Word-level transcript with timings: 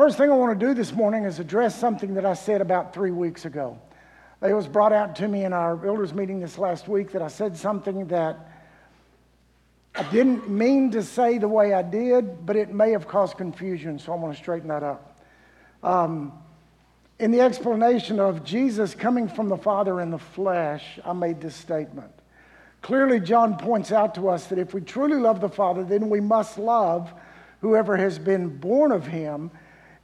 first 0.00 0.16
thing 0.16 0.30
I 0.30 0.34
want 0.34 0.58
to 0.58 0.66
do 0.66 0.72
this 0.72 0.94
morning 0.94 1.24
is 1.24 1.40
address 1.40 1.78
something 1.78 2.14
that 2.14 2.24
I 2.24 2.32
said 2.32 2.62
about 2.62 2.94
three 2.94 3.10
weeks 3.10 3.44
ago. 3.44 3.78
It 4.40 4.54
was 4.54 4.66
brought 4.66 4.94
out 4.94 5.14
to 5.16 5.28
me 5.28 5.44
in 5.44 5.52
our 5.52 5.86
elders 5.86 6.14
meeting 6.14 6.40
this 6.40 6.56
last 6.56 6.88
week 6.88 7.12
that 7.12 7.20
I 7.20 7.28
said 7.28 7.54
something 7.54 8.06
that 8.06 8.48
I 9.94 10.02
didn't 10.04 10.48
mean 10.48 10.90
to 10.92 11.02
say 11.02 11.36
the 11.36 11.48
way 11.48 11.74
I 11.74 11.82
did, 11.82 12.46
but 12.46 12.56
it 12.56 12.72
may 12.72 12.92
have 12.92 13.06
caused 13.06 13.36
confusion, 13.36 13.98
so 13.98 14.14
I 14.14 14.16
want 14.16 14.34
to 14.34 14.42
straighten 14.42 14.68
that 14.68 14.82
up. 14.82 15.20
Um, 15.82 16.32
in 17.18 17.30
the 17.30 17.42
explanation 17.42 18.18
of 18.20 18.42
Jesus 18.42 18.94
coming 18.94 19.28
from 19.28 19.50
the 19.50 19.58
Father 19.58 20.00
in 20.00 20.10
the 20.10 20.18
flesh, 20.18 20.98
I 21.04 21.12
made 21.12 21.42
this 21.42 21.54
statement. 21.54 22.10
Clearly, 22.80 23.20
John 23.20 23.58
points 23.58 23.92
out 23.92 24.14
to 24.14 24.30
us 24.30 24.46
that 24.46 24.58
if 24.58 24.72
we 24.72 24.80
truly 24.80 25.18
love 25.18 25.42
the 25.42 25.50
Father, 25.50 25.84
then 25.84 26.08
we 26.08 26.20
must 26.20 26.56
love 26.56 27.12
whoever 27.60 27.98
has 27.98 28.18
been 28.18 28.48
born 28.56 28.92
of 28.92 29.06
him. 29.06 29.50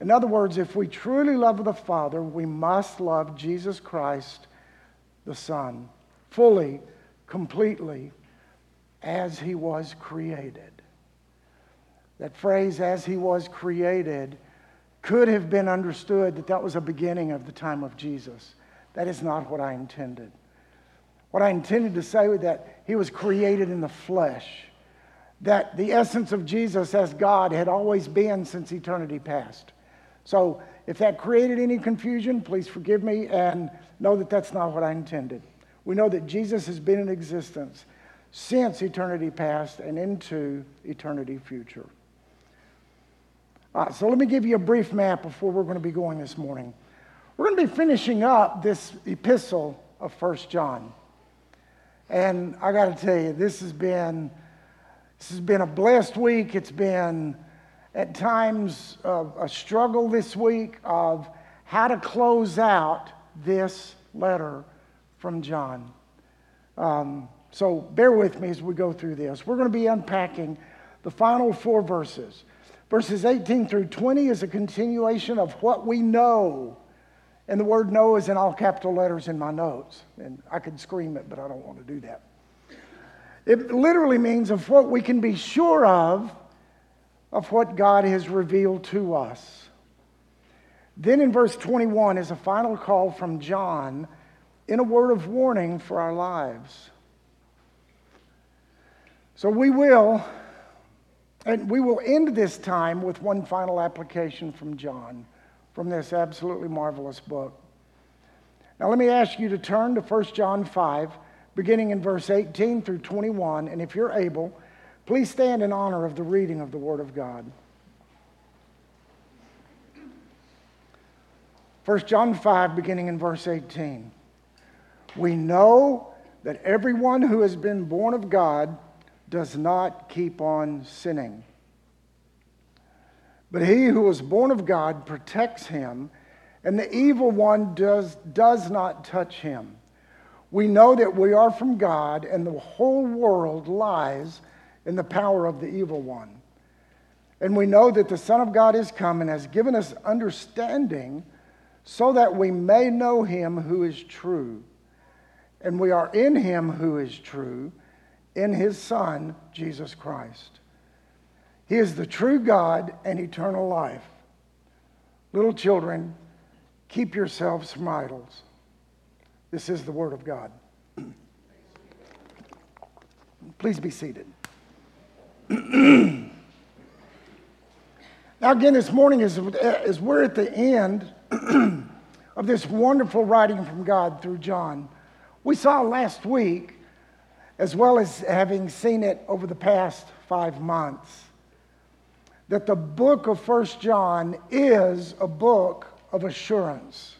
In 0.01 0.11
other 0.11 0.27
words, 0.27 0.59
if 0.59 0.77
we 0.77 0.87
truly 0.87 1.37
love 1.37 1.65
the 1.65 1.73
Father, 1.73 2.23
we 2.23 2.45
must 2.45 3.01
love 3.01 3.37
Jesus 3.37 3.81
Christ, 3.81 4.47
the 5.25 5.35
Son, 5.35 5.89
fully, 6.31 6.81
completely, 7.27 8.13
as 9.03 9.39
he 9.39 9.55
was 9.55 9.95
created. 9.99 10.83
That 12.19 12.37
phrase, 12.37 12.81
as 12.81 13.05
he 13.05 13.17
was 13.17 13.49
created, 13.49 14.39
could 15.03 15.29
have 15.29 15.49
been 15.49 15.69
understood 15.69 16.37
that 16.37 16.47
that 16.49 16.63
was 16.63 16.77
a 16.77 16.81
beginning 16.81 17.33
of 17.33 17.47
the 17.47 17.53
time 17.53 17.85
of 17.85 17.97
Jesus. 17.97 18.55
That 18.95 19.09
is 19.09 19.23
not 19.23 19.51
what 19.51 19.61
I 19.61 19.75
intended. 19.75 20.33
What 21.31 21.43
I 21.43 21.51
intended 21.51 21.95
to 21.95 22.03
say 22.03 22.29
was 22.29 22.41
that 22.41 22.83
he 22.87 22.97
was 22.97 23.11
created 23.11 23.71
in 23.71 23.81
the 23.81 23.89
flesh, 23.89 24.47
that 25.43 25.77
the 25.77 25.93
essence 25.93 26.33
of 26.33 26.47
Jesus 26.47 26.95
as 26.95 27.15
God 27.15 27.53
had 27.53 27.69
always 27.69 28.09
been 28.09 28.45
since 28.45 28.73
eternity 28.73 29.19
past. 29.19 29.73
So 30.27 30.61
if 30.89 30.99
that 30.99 31.19
created 31.19 31.61
any 31.61 31.79
confusion, 31.79 32.41
please 32.41 32.67
forgive 32.67 33.05
me 33.05 33.29
and 33.29 33.71
know 34.01 34.17
that 34.17 34.29
that's 34.29 34.53
not 34.53 34.73
what 34.73 34.83
I 34.83 34.91
intended. 34.91 35.41
We 35.85 35.95
know 35.95 36.09
that 36.09 36.27
Jesus 36.27 36.67
has 36.67 36.81
been 36.81 36.99
in 36.99 37.09
existence 37.09 37.85
since 38.33 38.83
eternity 38.83 39.31
past 39.31 39.79
and 39.79 39.97
into 39.97 40.65
eternity 40.85 41.39
future. 41.39 41.87
All 43.73 43.85
right, 43.85 43.95
so 43.95 44.09
let 44.09 44.19
me 44.19 44.27
give 44.27 44.45
you 44.45 44.57
a 44.57 44.59
brief 44.59 44.93
map 44.93 45.23
before 45.23 45.53
we're 45.53 45.63
going 45.63 45.75
to 45.75 45.81
be 45.81 45.93
going 45.93 46.19
this 46.19 46.37
morning. 46.37 46.75
We're 47.37 47.51
going 47.51 47.59
to 47.59 47.67
be 47.69 47.77
finishing 47.77 48.25
up 48.25 48.65
this 48.65 48.95
epistle 49.07 49.81
of 50.01 50.13
First 50.15 50.51
John. 50.51 50.93
And 52.11 52.57
I 52.61 52.73
got 52.73 52.87
to 52.87 53.07
tell 53.07 53.17
you, 53.17 53.33
this 53.33 53.61
has 53.61 53.73
been 53.73 54.31
this 55.19 55.31
has 55.31 55.41
been 55.41 55.61
a 55.61 55.67
blessed 55.67 56.17
week. 56.17 56.55
It's 56.57 56.73
been 56.73 57.37
at 57.97 58.15
times 58.15 58.99
a 59.05 59.49
struggle 59.49 60.07
this 60.09 60.37
week 60.37 60.77
of 60.85 61.27
how 61.65 61.89
to 61.89 61.97
close 61.97 62.59
out 62.59 63.11
this 63.43 63.95
letter 64.15 64.65
from 65.17 65.41
John. 65.41 65.91
Um, 66.77 67.29
so 67.51 67.81
bear 67.81 68.13
with 68.13 68.39
me 68.39 68.51
as 68.51 68.61
we 68.61 68.75
go 68.75 68.93
through 68.93 69.15
this. 69.15 69.47
We're 69.47 69.57
going 69.57 69.73
to 69.73 69.79
be 69.79 69.87
unpacking 69.87 70.59
the 71.05 71.11
final 71.11 71.55
four 71.55 71.81
verses. 71.81 72.45
Verses 72.91 73.25
18 73.25 73.67
through 73.67 73.87
20 73.87 74.29
is 74.29 74.43
a 74.43 74.47
continuation 74.47 75.39
of 75.39 75.55
what 75.63 75.87
we 75.87 76.01
know. 76.01 76.77
And 77.49 77.59
the 77.59 77.65
word 77.65 77.91
know 77.91 78.17
is 78.17 78.29
in 78.29 78.37
all 78.37 78.53
capital 78.53 78.95
letters 78.95 79.29
in 79.29 79.39
my 79.39 79.51
notes. 79.51 80.03
And 80.19 80.43
I 80.53 80.59
could 80.59 80.79
scream 80.79 81.17
it, 81.17 81.31
but 81.31 81.39
I 81.39 81.49
don't 81.49 81.65
want 81.65 81.79
to 81.79 81.95
do 81.95 82.01
that. 82.01 82.21
It 83.47 83.73
literally 83.73 84.19
means 84.19 84.51
of 84.51 84.69
what 84.69 84.91
we 84.91 85.01
can 85.01 85.21
be 85.21 85.35
sure 85.35 85.87
of, 85.87 86.31
of 87.33 87.51
what 87.53 87.77
God 87.77 88.05
has 88.05 88.29
revealed 88.29 88.85
to 88.85 89.15
us. 89.15 89.69
Then 90.97 91.21
in 91.21 91.33
verse 91.33 91.57
21 91.57 92.19
is 92.19 92.31
a 92.31 92.37
final 92.37 92.77
call 92.77 93.11
from 93.11 93.41
John 93.41 94.09
in 94.69 94.79
a 94.79 94.85
word 94.85 95.11
of 95.11 95.27
warning 95.27 95.79
for 95.79 96.01
our 96.01 96.13
lives. 96.13 96.91
So 99.35 99.51
we 99.51 99.69
will, 99.69 100.25
and 101.45 101.71
we 101.71 101.81
will 101.81 102.01
end 102.05 102.35
this 102.35 102.57
time 102.57 103.03
with 103.03 103.21
one 103.21 103.45
final 103.45 103.81
application 103.81 104.53
from 104.53 104.77
John 104.77 105.27
from 105.75 105.91
this 105.91 106.15
absolutely 106.15 106.69
marvelous 106.69 107.21
book. 107.21 107.53
Now, 108.81 108.89
let 108.89 108.99
me 108.99 109.11
ask 109.11 109.39
you 109.39 109.51
to 109.51 109.59
turn 109.59 109.95
to 109.97 110.01
1 110.01 110.25
John 110.33 110.65
5, 110.65 111.13
beginning 111.55 111.91
in 111.91 112.01
verse 112.01 112.31
18 112.31 112.81
through 112.81 112.99
21, 112.99 113.69
and 113.69 113.83
if 113.83 113.95
you're 113.95 114.13
able, 114.13 114.59
please 115.07 115.31
stand 115.31 115.63
in 115.63 115.73
honor 115.73 116.05
of 116.05 116.17
the 116.17 116.23
reading 116.23 116.61
of 116.61 116.73
the 116.73 116.79
Word 116.79 116.99
of 116.99 117.15
God. 117.15 117.51
1 121.85 122.07
John 122.07 122.35
5, 122.35 122.75
beginning 122.75 123.07
in 123.07 123.17
verse 123.17 123.47
18. 123.47 124.11
We 125.15 125.37
know 125.37 126.13
that 126.43 126.61
everyone 126.65 127.23
who 127.23 127.43
has 127.43 127.55
been 127.55 127.85
born 127.85 128.13
of 128.13 128.29
God 128.29 128.77
does 129.31 129.57
not 129.57 130.09
keep 130.09 130.41
on 130.41 130.85
sinning. 130.85 131.45
But 133.53 133.63
he 133.63 133.85
who 133.85 134.03
was 134.03 134.21
born 134.21 134.51
of 134.51 134.67
God 134.67 135.07
protects 135.07 135.67
him, 135.67 136.11
and 136.65 136.77
the 136.77 136.93
evil 136.93 137.31
one 137.31 137.77
does, 137.77 138.17
does 138.33 138.69
not 138.69 139.05
touch 139.05 139.37
him. 139.37 139.77
We 140.51 140.67
know 140.67 140.97
that 140.97 141.15
we 141.15 141.33
are 141.33 141.53
from 141.53 141.79
God, 141.79 142.25
and 142.25 142.45
the 142.45 142.59
whole 142.59 143.07
world 143.07 143.69
lies 143.69 144.41
in 144.87 144.97
the 144.97 145.05
power 145.05 145.47
of 145.47 145.61
the 145.61 145.69
evil 145.69 146.01
one. 146.01 146.41
And 147.41 147.55
we 147.55 147.67
know 147.67 147.91
that 147.91 148.09
the 148.09 148.17
Son 148.17 148.41
of 148.41 148.53
God 148.53 148.75
is 148.75 148.91
come 148.91 149.21
and 149.21 149.29
has 149.29 149.47
given 149.49 149.75
us 149.75 149.93
understanding 150.05 151.25
so 151.85 152.13
that 152.15 152.35
we 152.35 152.51
may 152.51 152.89
know 152.89 153.23
him 153.23 153.61
who 153.61 153.83
is 153.83 154.03
true. 154.03 154.65
And 155.61 155.79
we 155.79 155.91
are 155.91 156.11
in 156.13 156.35
him 156.35 156.71
who 156.71 156.99
is 156.99 157.19
true 157.19 157.73
in 158.35 158.53
his 158.53 158.79
Son, 158.79 159.35
Jesus 159.53 159.95
Christ. 159.95 160.61
He 161.67 161.77
is 161.77 161.95
the 161.97 162.07
true 162.07 162.39
God 162.39 162.95
and 163.05 163.19
eternal 163.19 163.69
life. 163.69 164.05
Little 165.33 165.53
children, 165.53 166.15
keep 166.89 167.15
yourselves 167.15 167.73
from 167.73 167.89
idols. 167.89 168.43
This 169.51 169.69
is 169.69 169.85
the 169.85 169.93
Word 169.93 170.13
of 170.13 170.25
God. 170.25 170.53
Please 173.59 173.81
be 173.81 173.91
seated. 173.91 174.27
now, 175.49 176.31
again, 178.43 178.73
this 178.73 178.91
morning, 178.91 179.23
as, 179.23 179.39
as 179.39 180.01
we're 180.01 180.25
at 180.25 180.35
the 180.35 180.53
end 180.53 181.13
of 182.37 182.47
this 182.49 182.67
wonderful 182.67 183.25
writing 183.25 183.65
from 183.65 183.85
God 183.85 184.21
through 184.21 184.39
John, 184.39 184.89
we 185.45 185.55
saw 185.55 185.83
last 185.83 186.27
week 186.27 186.75
as 187.61 187.77
well 187.77 188.01
as 188.01 188.19
having 188.21 188.69
seen 188.69 189.05
it 189.05 189.23
over 189.29 189.47
the 189.47 189.55
past 189.55 190.09
five 190.29 190.61
months, 190.61 191.23
that 192.49 192.67
the 192.67 192.75
book 192.75 193.29
of 193.29 193.41
First 193.41 193.81
John 193.81 194.37
is 194.51 195.15
a 195.21 195.29
book 195.29 195.87
of 196.11 196.25
assurance. 196.25 197.15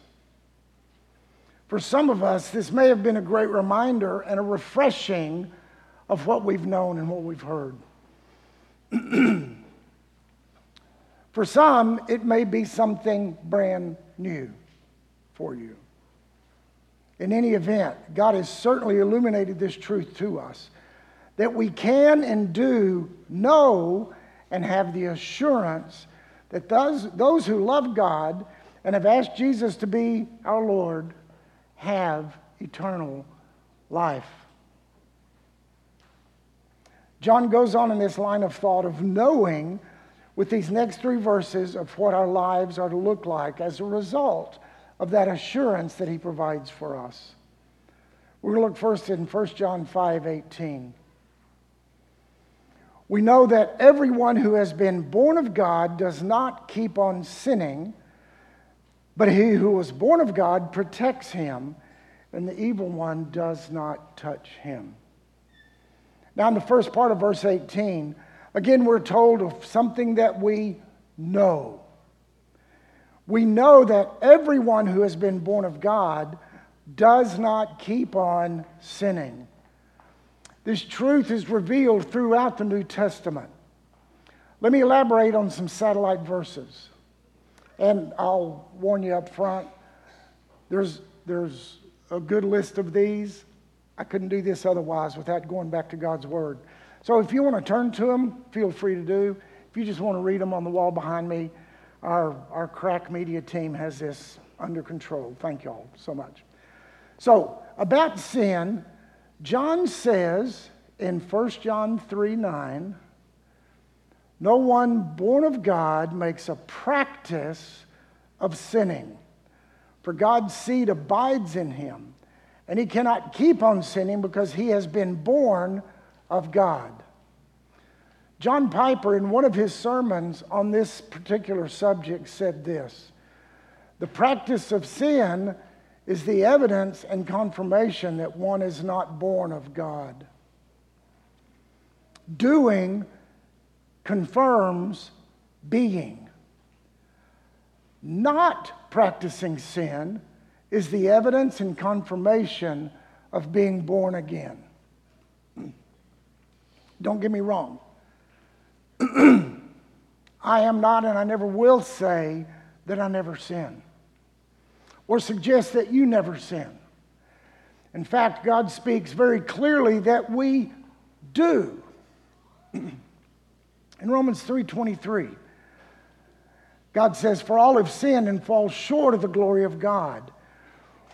For 1.69 1.79
some 1.79 2.09
of 2.09 2.23
us, 2.23 2.49
this 2.49 2.73
may 2.73 2.89
have 2.89 3.03
been 3.03 3.17
a 3.17 3.21
great 3.21 3.49
reminder 3.49 4.19
and 4.19 4.37
a 4.37 4.43
refreshing 4.43 5.49
of 6.09 6.27
what 6.27 6.43
we've 6.43 6.65
known 6.65 6.97
and 6.97 7.09
what 7.09 7.23
we've 7.23 7.41
heard. 7.41 7.75
for 11.31 11.45
some, 11.45 12.01
it 12.07 12.23
may 12.23 12.43
be 12.43 12.65
something 12.65 13.37
brand 13.43 13.97
new 14.17 14.51
for 15.33 15.55
you. 15.55 15.75
In 17.19 17.33
any 17.33 17.53
event, 17.53 17.95
God 18.13 18.35
has 18.35 18.49
certainly 18.49 18.99
illuminated 18.99 19.57
this 19.59 19.75
truth 19.75 20.17
to 20.17 20.39
us 20.39 20.69
that 21.35 21.53
we 21.53 21.69
can 21.69 22.23
and 22.23 22.53
do 22.53 23.09
know 23.29 24.13
and 24.51 24.65
have 24.65 24.93
the 24.93 25.05
assurance 25.05 26.07
that 26.49 26.69
those, 26.69 27.09
those 27.11 27.45
who 27.45 27.63
love 27.63 27.95
God 27.95 28.45
and 28.83 28.93
have 28.93 29.05
asked 29.05 29.35
Jesus 29.35 29.75
to 29.77 29.87
be 29.87 30.27
our 30.45 30.63
Lord 30.63 31.13
have 31.75 32.37
eternal 32.59 33.25
life. 33.89 34.46
John 37.19 37.49
goes 37.49 37.75
on 37.75 37.91
in 37.91 37.99
this 37.99 38.17
line 38.17 38.43
of 38.43 38.55
thought 38.55 38.85
of 38.85 39.01
knowing 39.01 39.79
with 40.35 40.49
these 40.49 40.69
next 40.69 41.01
three 41.01 41.17
verses 41.17 41.75
of 41.75 41.97
what 41.97 42.13
our 42.13 42.27
lives 42.27 42.77
are 42.77 42.89
to 42.89 42.95
look 42.95 43.25
like 43.25 43.59
as 43.59 43.79
a 43.79 43.83
result 43.83 44.59
of 44.99 45.09
that 45.11 45.27
assurance 45.27 45.95
that 45.95 46.07
he 46.07 46.17
provides 46.17 46.69
for 46.69 46.95
us. 46.95 47.33
We're 48.41 48.53
going 48.53 48.63
to 48.63 48.67
look 48.69 48.77
first 48.77 49.09
in 49.09 49.25
1 49.25 49.45
John 49.47 49.85
5 49.85 50.27
18. 50.27 50.93
We 53.09 53.21
know 53.21 53.47
that 53.47 53.77
everyone 53.79 54.35
who 54.35 54.55
has 54.55 54.73
been 54.73 55.01
born 55.01 55.37
of 55.37 55.53
God 55.53 55.97
does 55.97 56.21
not 56.21 56.67
keep 56.67 56.97
on 56.97 57.23
sinning, 57.23 57.93
but 59.15 59.31
he 59.31 59.51
who 59.51 59.71
was 59.71 59.91
born 59.91 60.19
of 60.19 60.35
God 60.35 60.71
protects 60.71 61.31
him, 61.31 61.75
and 62.33 62.47
the 62.47 62.59
evil 62.59 62.89
one 62.89 63.29
does 63.31 63.71
not 63.71 64.17
touch 64.17 64.49
him. 64.61 64.95
Now, 66.37 66.49
in 66.49 66.53
the 66.53 66.61
first 66.61 66.93
part 66.93 67.11
of 67.11 67.19
verse 67.19 67.43
18, 67.43 68.15
again, 68.53 68.85
we're 68.85 68.99
told 68.99 69.41
of 69.41 69.65
something 69.65 70.15
that 70.15 70.39
we 70.39 70.77
know. 71.17 71.81
we 73.25 73.43
know 73.43 73.83
that 73.83 74.11
everyone 74.21 74.85
who 74.85 75.01
has 75.01 75.15
been 75.15 75.39
born 75.39 75.65
of 75.65 75.79
God 75.81 76.37
does 76.95 77.39
not 77.39 77.79
keep 77.79 78.15
on 78.15 78.65
sinning. 78.79 79.47
This 80.63 80.83
truth 80.83 81.31
is 81.31 81.49
revealed 81.49 82.11
throughout 82.11 82.59
the 82.59 82.65
New 82.65 82.83
Testament. 82.83 83.49
Let 84.61 84.71
me 84.71 84.81
elaborate 84.81 85.33
on 85.33 85.49
some 85.49 85.67
satellite 85.67 86.21
verses. 86.21 86.89
And 87.79 88.13
I'll 88.19 88.69
warn 88.79 89.01
you 89.01 89.15
up 89.15 89.33
front 89.33 89.67
there's, 90.69 91.01
there's 91.25 91.79
a 92.11 92.19
good 92.19 92.43
list 92.43 92.77
of 92.77 92.93
these. 92.93 93.43
I 93.97 94.03
couldn't 94.03 94.29
do 94.29 94.41
this 94.41 94.65
otherwise 94.65 95.17
without 95.17 95.47
going 95.47 95.69
back 95.69 95.89
to 95.89 95.95
God's 95.95 96.27
Word. 96.27 96.59
So 97.01 97.19
if 97.19 97.31
you 97.31 97.43
want 97.43 97.55
to 97.55 97.61
turn 97.61 97.91
to 97.93 98.05
them, 98.05 98.43
feel 98.51 98.71
free 98.71 98.95
to 98.95 99.01
do. 99.01 99.35
If 99.69 99.77
you 99.77 99.85
just 99.85 99.99
want 99.99 100.15
to 100.17 100.21
read 100.21 100.41
them 100.41 100.53
on 100.53 100.63
the 100.63 100.69
wall 100.69 100.91
behind 100.91 101.27
me, 101.27 101.49
our, 102.03 102.35
our 102.51 102.67
crack 102.67 103.11
media 103.11 103.41
team 103.41 103.73
has 103.73 103.99
this 103.99 104.39
under 104.59 104.83
control. 104.83 105.35
Thank 105.39 105.63
you 105.63 105.71
all 105.71 105.89
so 105.95 106.13
much. 106.13 106.43
So, 107.17 107.61
about 107.77 108.19
sin, 108.19 108.85
John 109.41 109.87
says 109.87 110.69
in 110.99 111.19
1 111.19 111.49
John 111.49 111.99
3 111.99 112.35
9, 112.35 112.95
no 114.39 114.57
one 114.57 115.15
born 115.15 115.43
of 115.43 115.63
God 115.63 116.13
makes 116.13 116.49
a 116.49 116.55
practice 116.55 117.85
of 118.39 118.55
sinning, 118.55 119.17
for 120.03 120.13
God's 120.13 120.55
seed 120.55 120.89
abides 120.89 121.55
in 121.55 121.71
him, 121.71 122.06
and 122.67 122.77
he 122.77 122.85
cannot 122.85 123.33
keep 123.33 123.63
on 123.63 123.81
sinning 123.81 124.21
because 124.21 124.53
he 124.53 124.67
has 124.69 124.87
been 124.87 125.15
born 125.15 125.81
of 126.29 126.51
God. 126.51 126.91
John 128.39 128.69
Piper, 128.69 129.15
in 129.15 129.29
one 129.29 129.45
of 129.45 129.55
his 129.55 129.73
sermons 129.73 130.43
on 130.51 130.71
this 130.71 131.01
particular 131.01 131.67
subject, 131.67 132.29
said 132.29 132.63
this 132.63 133.11
The 133.99 134.07
practice 134.07 134.71
of 134.71 134.85
sin 134.85 135.55
is 136.05 136.23
the 136.23 136.45
evidence 136.45 137.03
and 137.03 137.25
confirmation 137.25 138.17
that 138.17 138.37
one 138.37 138.61
is 138.61 138.83
not 138.83 139.19
born 139.19 139.51
of 139.51 139.73
God. 139.73 140.27
Doing 142.35 143.05
confirms 144.03 145.11
being. 145.67 146.29
Not 148.03 148.89
practicing 148.91 149.57
sin 149.57 150.21
is 150.71 150.89
the 150.89 151.09
evidence 151.09 151.59
and 151.59 151.77
confirmation 151.77 152.91
of 153.31 153.51
being 153.51 153.81
born 153.81 154.15
again. 154.15 154.63
Don't 157.01 157.19
get 157.19 157.31
me 157.31 157.39
wrong. 157.39 157.79
I 158.99 160.61
am 160.61 160.81
not 160.81 161.05
and 161.05 161.17
I 161.17 161.23
never 161.23 161.45
will 161.45 161.81
say 161.81 162.45
that 162.85 162.99
I 162.99 163.07
never 163.07 163.35
sin 163.35 163.81
or 165.07 165.19
suggest 165.19 165.73
that 165.73 165.91
you 165.91 166.05
never 166.05 166.37
sin. 166.37 166.77
In 167.93 168.03
fact, 168.03 168.45
God 168.45 168.69
speaks 168.69 169.11
very 169.11 169.39
clearly 169.39 169.99
that 169.99 170.29
we 170.29 170.71
do. 171.33 171.81
In 172.73 173.01
Romans 174.01 174.43
3:23, 174.43 175.35
God 176.93 177.15
says, 177.15 177.41
"For 177.41 177.57
all 177.57 177.77
have 177.77 177.89
sinned 177.89 178.27
and 178.27 178.43
fall 178.43 178.69
short 178.69 179.13
of 179.13 179.21
the 179.21 179.27
glory 179.27 179.63
of 179.63 179.79
God." 179.79 180.31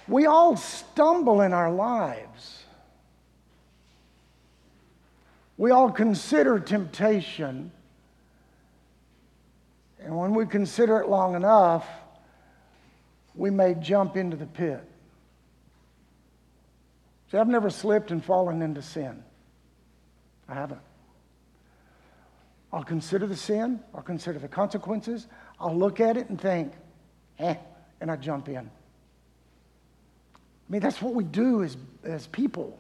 We 0.08 0.26
all 0.26 0.58
stumble 0.58 1.42
in 1.42 1.54
our 1.54 1.72
lives. 1.72 2.64
We 5.58 5.72
all 5.72 5.92
consider 5.92 6.60
temptation. 6.60 7.72
And 10.00 10.18
when 10.18 10.34
we 10.34 10.46
consider 10.46 11.00
it 11.00 11.08
long 11.08 11.36
enough, 11.36 11.88
we 13.36 13.50
may 13.50 13.76
jump 13.76 14.18
into 14.18 14.36
the 14.36 14.46
pit. 14.46 14.84
See, 17.32 17.38
I've 17.38 17.48
never 17.48 17.70
slipped 17.70 18.12
and 18.12 18.24
fallen 18.24 18.62
into 18.62 18.82
sin. 18.82 19.24
I 20.48 20.54
haven't. 20.54 20.82
I'll 22.72 22.84
consider 22.84 23.28
the 23.28 23.36
sin, 23.36 23.80
I'll 23.94 24.02
consider 24.02 24.40
the 24.40 24.48
consequences, 24.48 25.28
I'll 25.60 25.78
look 25.78 26.00
at 26.00 26.18
it 26.18 26.30
and 26.30 26.42
think, 26.42 26.74
eh, 27.38 27.56
and 28.02 28.10
I 28.10 28.16
jump 28.16 28.50
in. 28.50 28.70
I 30.68 30.72
mean, 30.72 30.82
that's 30.82 31.02
what 31.02 31.14
we 31.14 31.24
do 31.24 31.64
as, 31.64 31.78
as 32.04 32.28
people. 32.28 32.80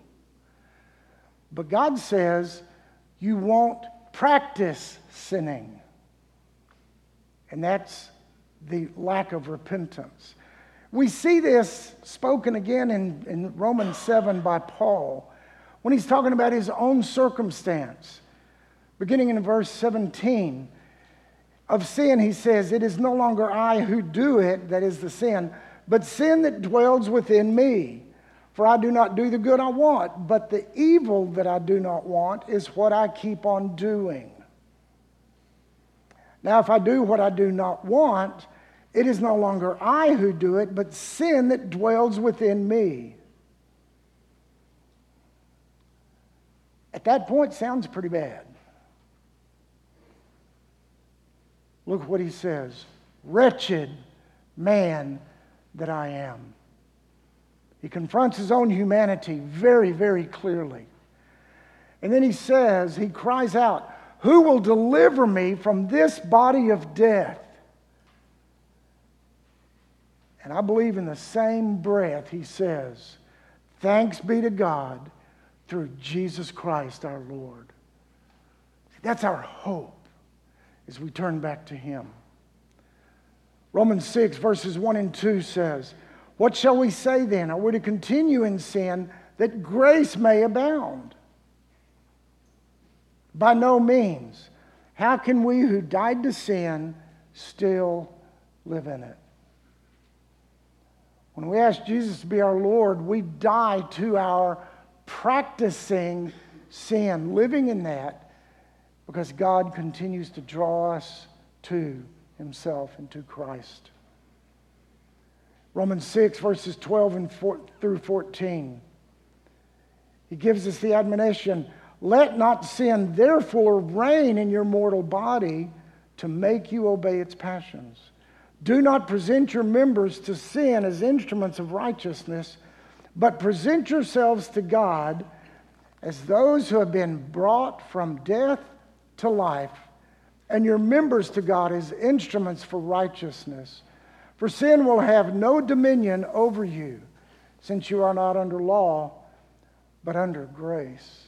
But 1.52 1.70
God 1.70 2.00
says 2.00 2.64
you 3.20 3.38
won't 3.38 3.86
practice 4.12 4.98
sinning. 5.12 5.80
And 7.52 7.64
that's 7.64 8.10
the 8.68 8.88
lack 8.96 9.32
of 9.32 9.48
repentance. 9.48 10.36
We 10.92 11.08
see 11.08 11.40
this 11.40 11.94
spoken 12.04 12.56
again 12.56 12.92
in, 12.92 13.26
in 13.28 13.56
Romans 13.56 13.98
7 13.98 14.42
by 14.42 14.60
Paul 14.60 15.32
when 15.82 15.92
he's 15.92 16.06
talking 16.06 16.34
about 16.34 16.54
his 16.54 16.70
own 16.70 17.04
circumstance. 17.04 18.22
Beginning 19.00 19.30
in 19.30 19.42
verse 19.42 19.70
17 19.70 20.68
of 21.68 21.86
sin, 21.86 22.20
he 22.20 22.32
says, 22.32 22.72
It 22.72 22.84
is 22.84 22.98
no 22.98 23.14
longer 23.14 23.52
I 23.52 23.82
who 23.82 24.02
do 24.02 24.40
it, 24.40 24.70
that 24.70 24.84
is 24.84 25.00
the 25.00 25.10
sin, 25.10 25.54
but 25.88 26.06
sin 26.06 26.42
that 26.44 26.62
dwells 26.62 27.10
within 27.10 27.54
me. 27.54 28.04
For 28.54 28.68
I 28.68 28.78
do 28.78 28.92
not 28.92 29.16
do 29.16 29.30
the 29.30 29.38
good 29.38 29.60
I 29.60 29.70
want, 29.70 30.28
but 30.28 30.50
the 30.50 30.66
evil 30.76 31.26
that 31.34 31.48
I 31.48 31.58
do 31.60 31.80
not 31.80 32.06
want 32.06 32.48
is 32.48 32.76
what 32.76 32.94
I 32.94 33.08
keep 33.08 33.46
on 33.46 33.76
doing. 33.76 34.32
Now, 36.44 36.60
if 36.60 36.70
I 36.70 36.78
do 36.78 37.02
what 37.02 37.20
I 37.20 37.30
do 37.30 37.52
not 37.52 37.84
want, 37.84 38.46
it 38.94 39.08
is 39.08 39.20
no 39.20 39.36
longer 39.36 39.82
I 39.82 40.14
who 40.14 40.32
do 40.32 40.58
it, 40.58 40.76
but 40.76 40.94
sin 40.94 41.48
that 41.48 41.72
dwells 41.72 42.20
within 42.20 42.68
me. 42.68 43.16
At 46.94 47.06
that 47.06 47.28
point, 47.28 47.54
sounds 47.54 47.88
pretty 47.88 48.10
bad. 48.10 48.46
Look 51.86 52.08
what 52.08 52.22
he 52.22 52.30
says 52.30 52.86
Wretched 53.24 53.90
man 54.56 55.20
that 55.76 55.90
I 55.90 56.10
am. 56.10 56.54
He 57.82 57.90
confronts 57.90 58.38
his 58.38 58.52
own 58.52 58.70
humanity 58.70 59.40
very, 59.40 59.92
very 59.92 60.26
clearly. 60.26 60.86
And 62.02 62.12
then 62.12 62.24
he 62.24 62.32
says, 62.32 62.96
he 62.96 63.08
cries 63.08 63.56
out, 63.56 63.92
Who 64.20 64.42
will 64.42 64.60
deliver 64.60 65.28
me 65.28 65.56
from 65.56 65.88
this 65.88 66.20
body 66.20 66.70
of 66.70 66.94
death? 66.94 67.40
And 70.44 70.52
I 70.52 70.62
believe 70.62 70.98
in 70.98 71.06
the 71.06 71.16
same 71.16 71.82
breath 71.82 72.30
he 72.30 72.44
says, 72.44 73.18
Thanks 73.80 74.20
be 74.20 74.42
to 74.42 74.50
God 74.50 75.12
through 75.68 75.90
Jesus 76.00 76.52
Christ 76.52 77.06
our 77.06 77.20
Lord. 77.20 77.68
That's 79.02 79.26
our 79.26 79.42
hope 79.42 80.00
as 80.88 81.00
we 81.00 81.10
turn 81.10 81.40
back 81.40 81.66
to 81.68 81.76
him. 81.76 82.08
Romans 83.74 84.06
6, 84.06 84.38
verses 84.38 84.78
1 84.78 84.96
and 84.96 85.14
2 85.14 85.42
says, 85.42 85.96
What 86.38 86.56
shall 86.56 86.78
we 86.78 86.92
say 86.92 87.26
then? 87.26 87.50
Are 87.50 87.58
we 87.58 87.72
to 87.72 87.80
continue 87.80 88.44
in 88.44 88.60
sin 88.60 89.10
that 89.38 89.64
grace 89.64 90.16
may 90.16 90.44
abound? 90.44 91.16
By 93.34 93.56
no 93.56 93.80
means. 93.80 94.50
How 94.94 95.18
can 95.18 95.44
we 95.44 95.62
who 95.62 95.82
died 95.82 96.22
to 96.22 96.32
sin 96.32 96.94
still 97.34 98.14
live 98.64 98.86
in 98.86 99.02
it? 99.02 99.18
When 101.34 101.50
we 101.50 101.58
ask 101.58 101.84
Jesus 101.84 102.22
to 102.22 102.28
be 102.28 102.42
our 102.42 102.60
Lord, 102.60 103.02
we 103.02 103.22
die 103.22 103.82
to 103.94 104.18
our 104.18 104.60
practicing 105.08 106.32
sin, 106.70 107.34
living 107.34 107.70
in 107.70 107.82
that, 107.84 108.32
because 109.08 109.32
God 109.32 109.74
continues 109.74 110.30
to 110.32 110.42
draw 110.42 110.92
us 110.92 111.26
to 111.64 112.04
Himself 112.38 112.92
into 113.00 113.22
Christ. 113.24 113.92
Romans 115.74 116.06
6, 116.06 116.40
verses 116.40 116.76
12 116.76 117.16
and 117.16 117.32
4, 117.32 117.60
through 117.82 117.98
14. 118.00 118.82
He 120.30 120.36
gives 120.36 120.68
us 120.68 120.80
the 120.80 120.94
admonition 120.94 121.68
let 122.04 122.38
not 122.38 122.66
sin 122.66 123.16
therefore 123.16 123.80
reign 123.80 124.38
in 124.38 124.50
your 124.50 124.66
mortal 124.66 125.02
body 125.02 125.72
to 126.18 126.28
make 126.28 126.70
you 126.70 126.90
obey 126.90 127.20
its 127.20 127.34
passions. 127.34 127.98
Do 128.62 128.82
not 128.82 129.08
present 129.08 129.54
your 129.54 129.64
members 129.64 130.20
to 130.20 130.36
sin 130.36 130.84
as 130.84 131.02
instruments 131.02 131.60
of 131.60 131.72
righteousness, 131.72 132.58
but 133.16 133.40
present 133.40 133.90
yourselves 133.90 134.50
to 134.50 134.62
God 134.62 135.26
as 136.02 136.20
those 136.26 136.70
who 136.70 136.80
have 136.80 136.92
been 136.92 137.26
brought 137.32 137.90
from 137.90 138.18
death 138.26 138.60
to 139.18 139.30
life, 139.30 139.72
and 140.54 140.64
your 140.64 140.78
members 140.78 141.32
to 141.32 141.42
God 141.42 141.72
as 141.74 141.92
instruments 141.94 142.64
for 142.64 142.80
righteousness. 142.80 143.82
For 144.38 144.48
sin 144.48 144.86
will 144.86 145.00
have 145.00 145.34
no 145.34 145.60
dominion 145.60 146.26
over 146.32 146.64
you, 146.64 147.02
since 147.62 147.90
you 147.90 148.04
are 148.04 148.14
not 148.14 148.38
under 148.38 148.62
law, 148.62 149.14
but 150.04 150.16
under 150.16 150.46
grace. 150.46 151.24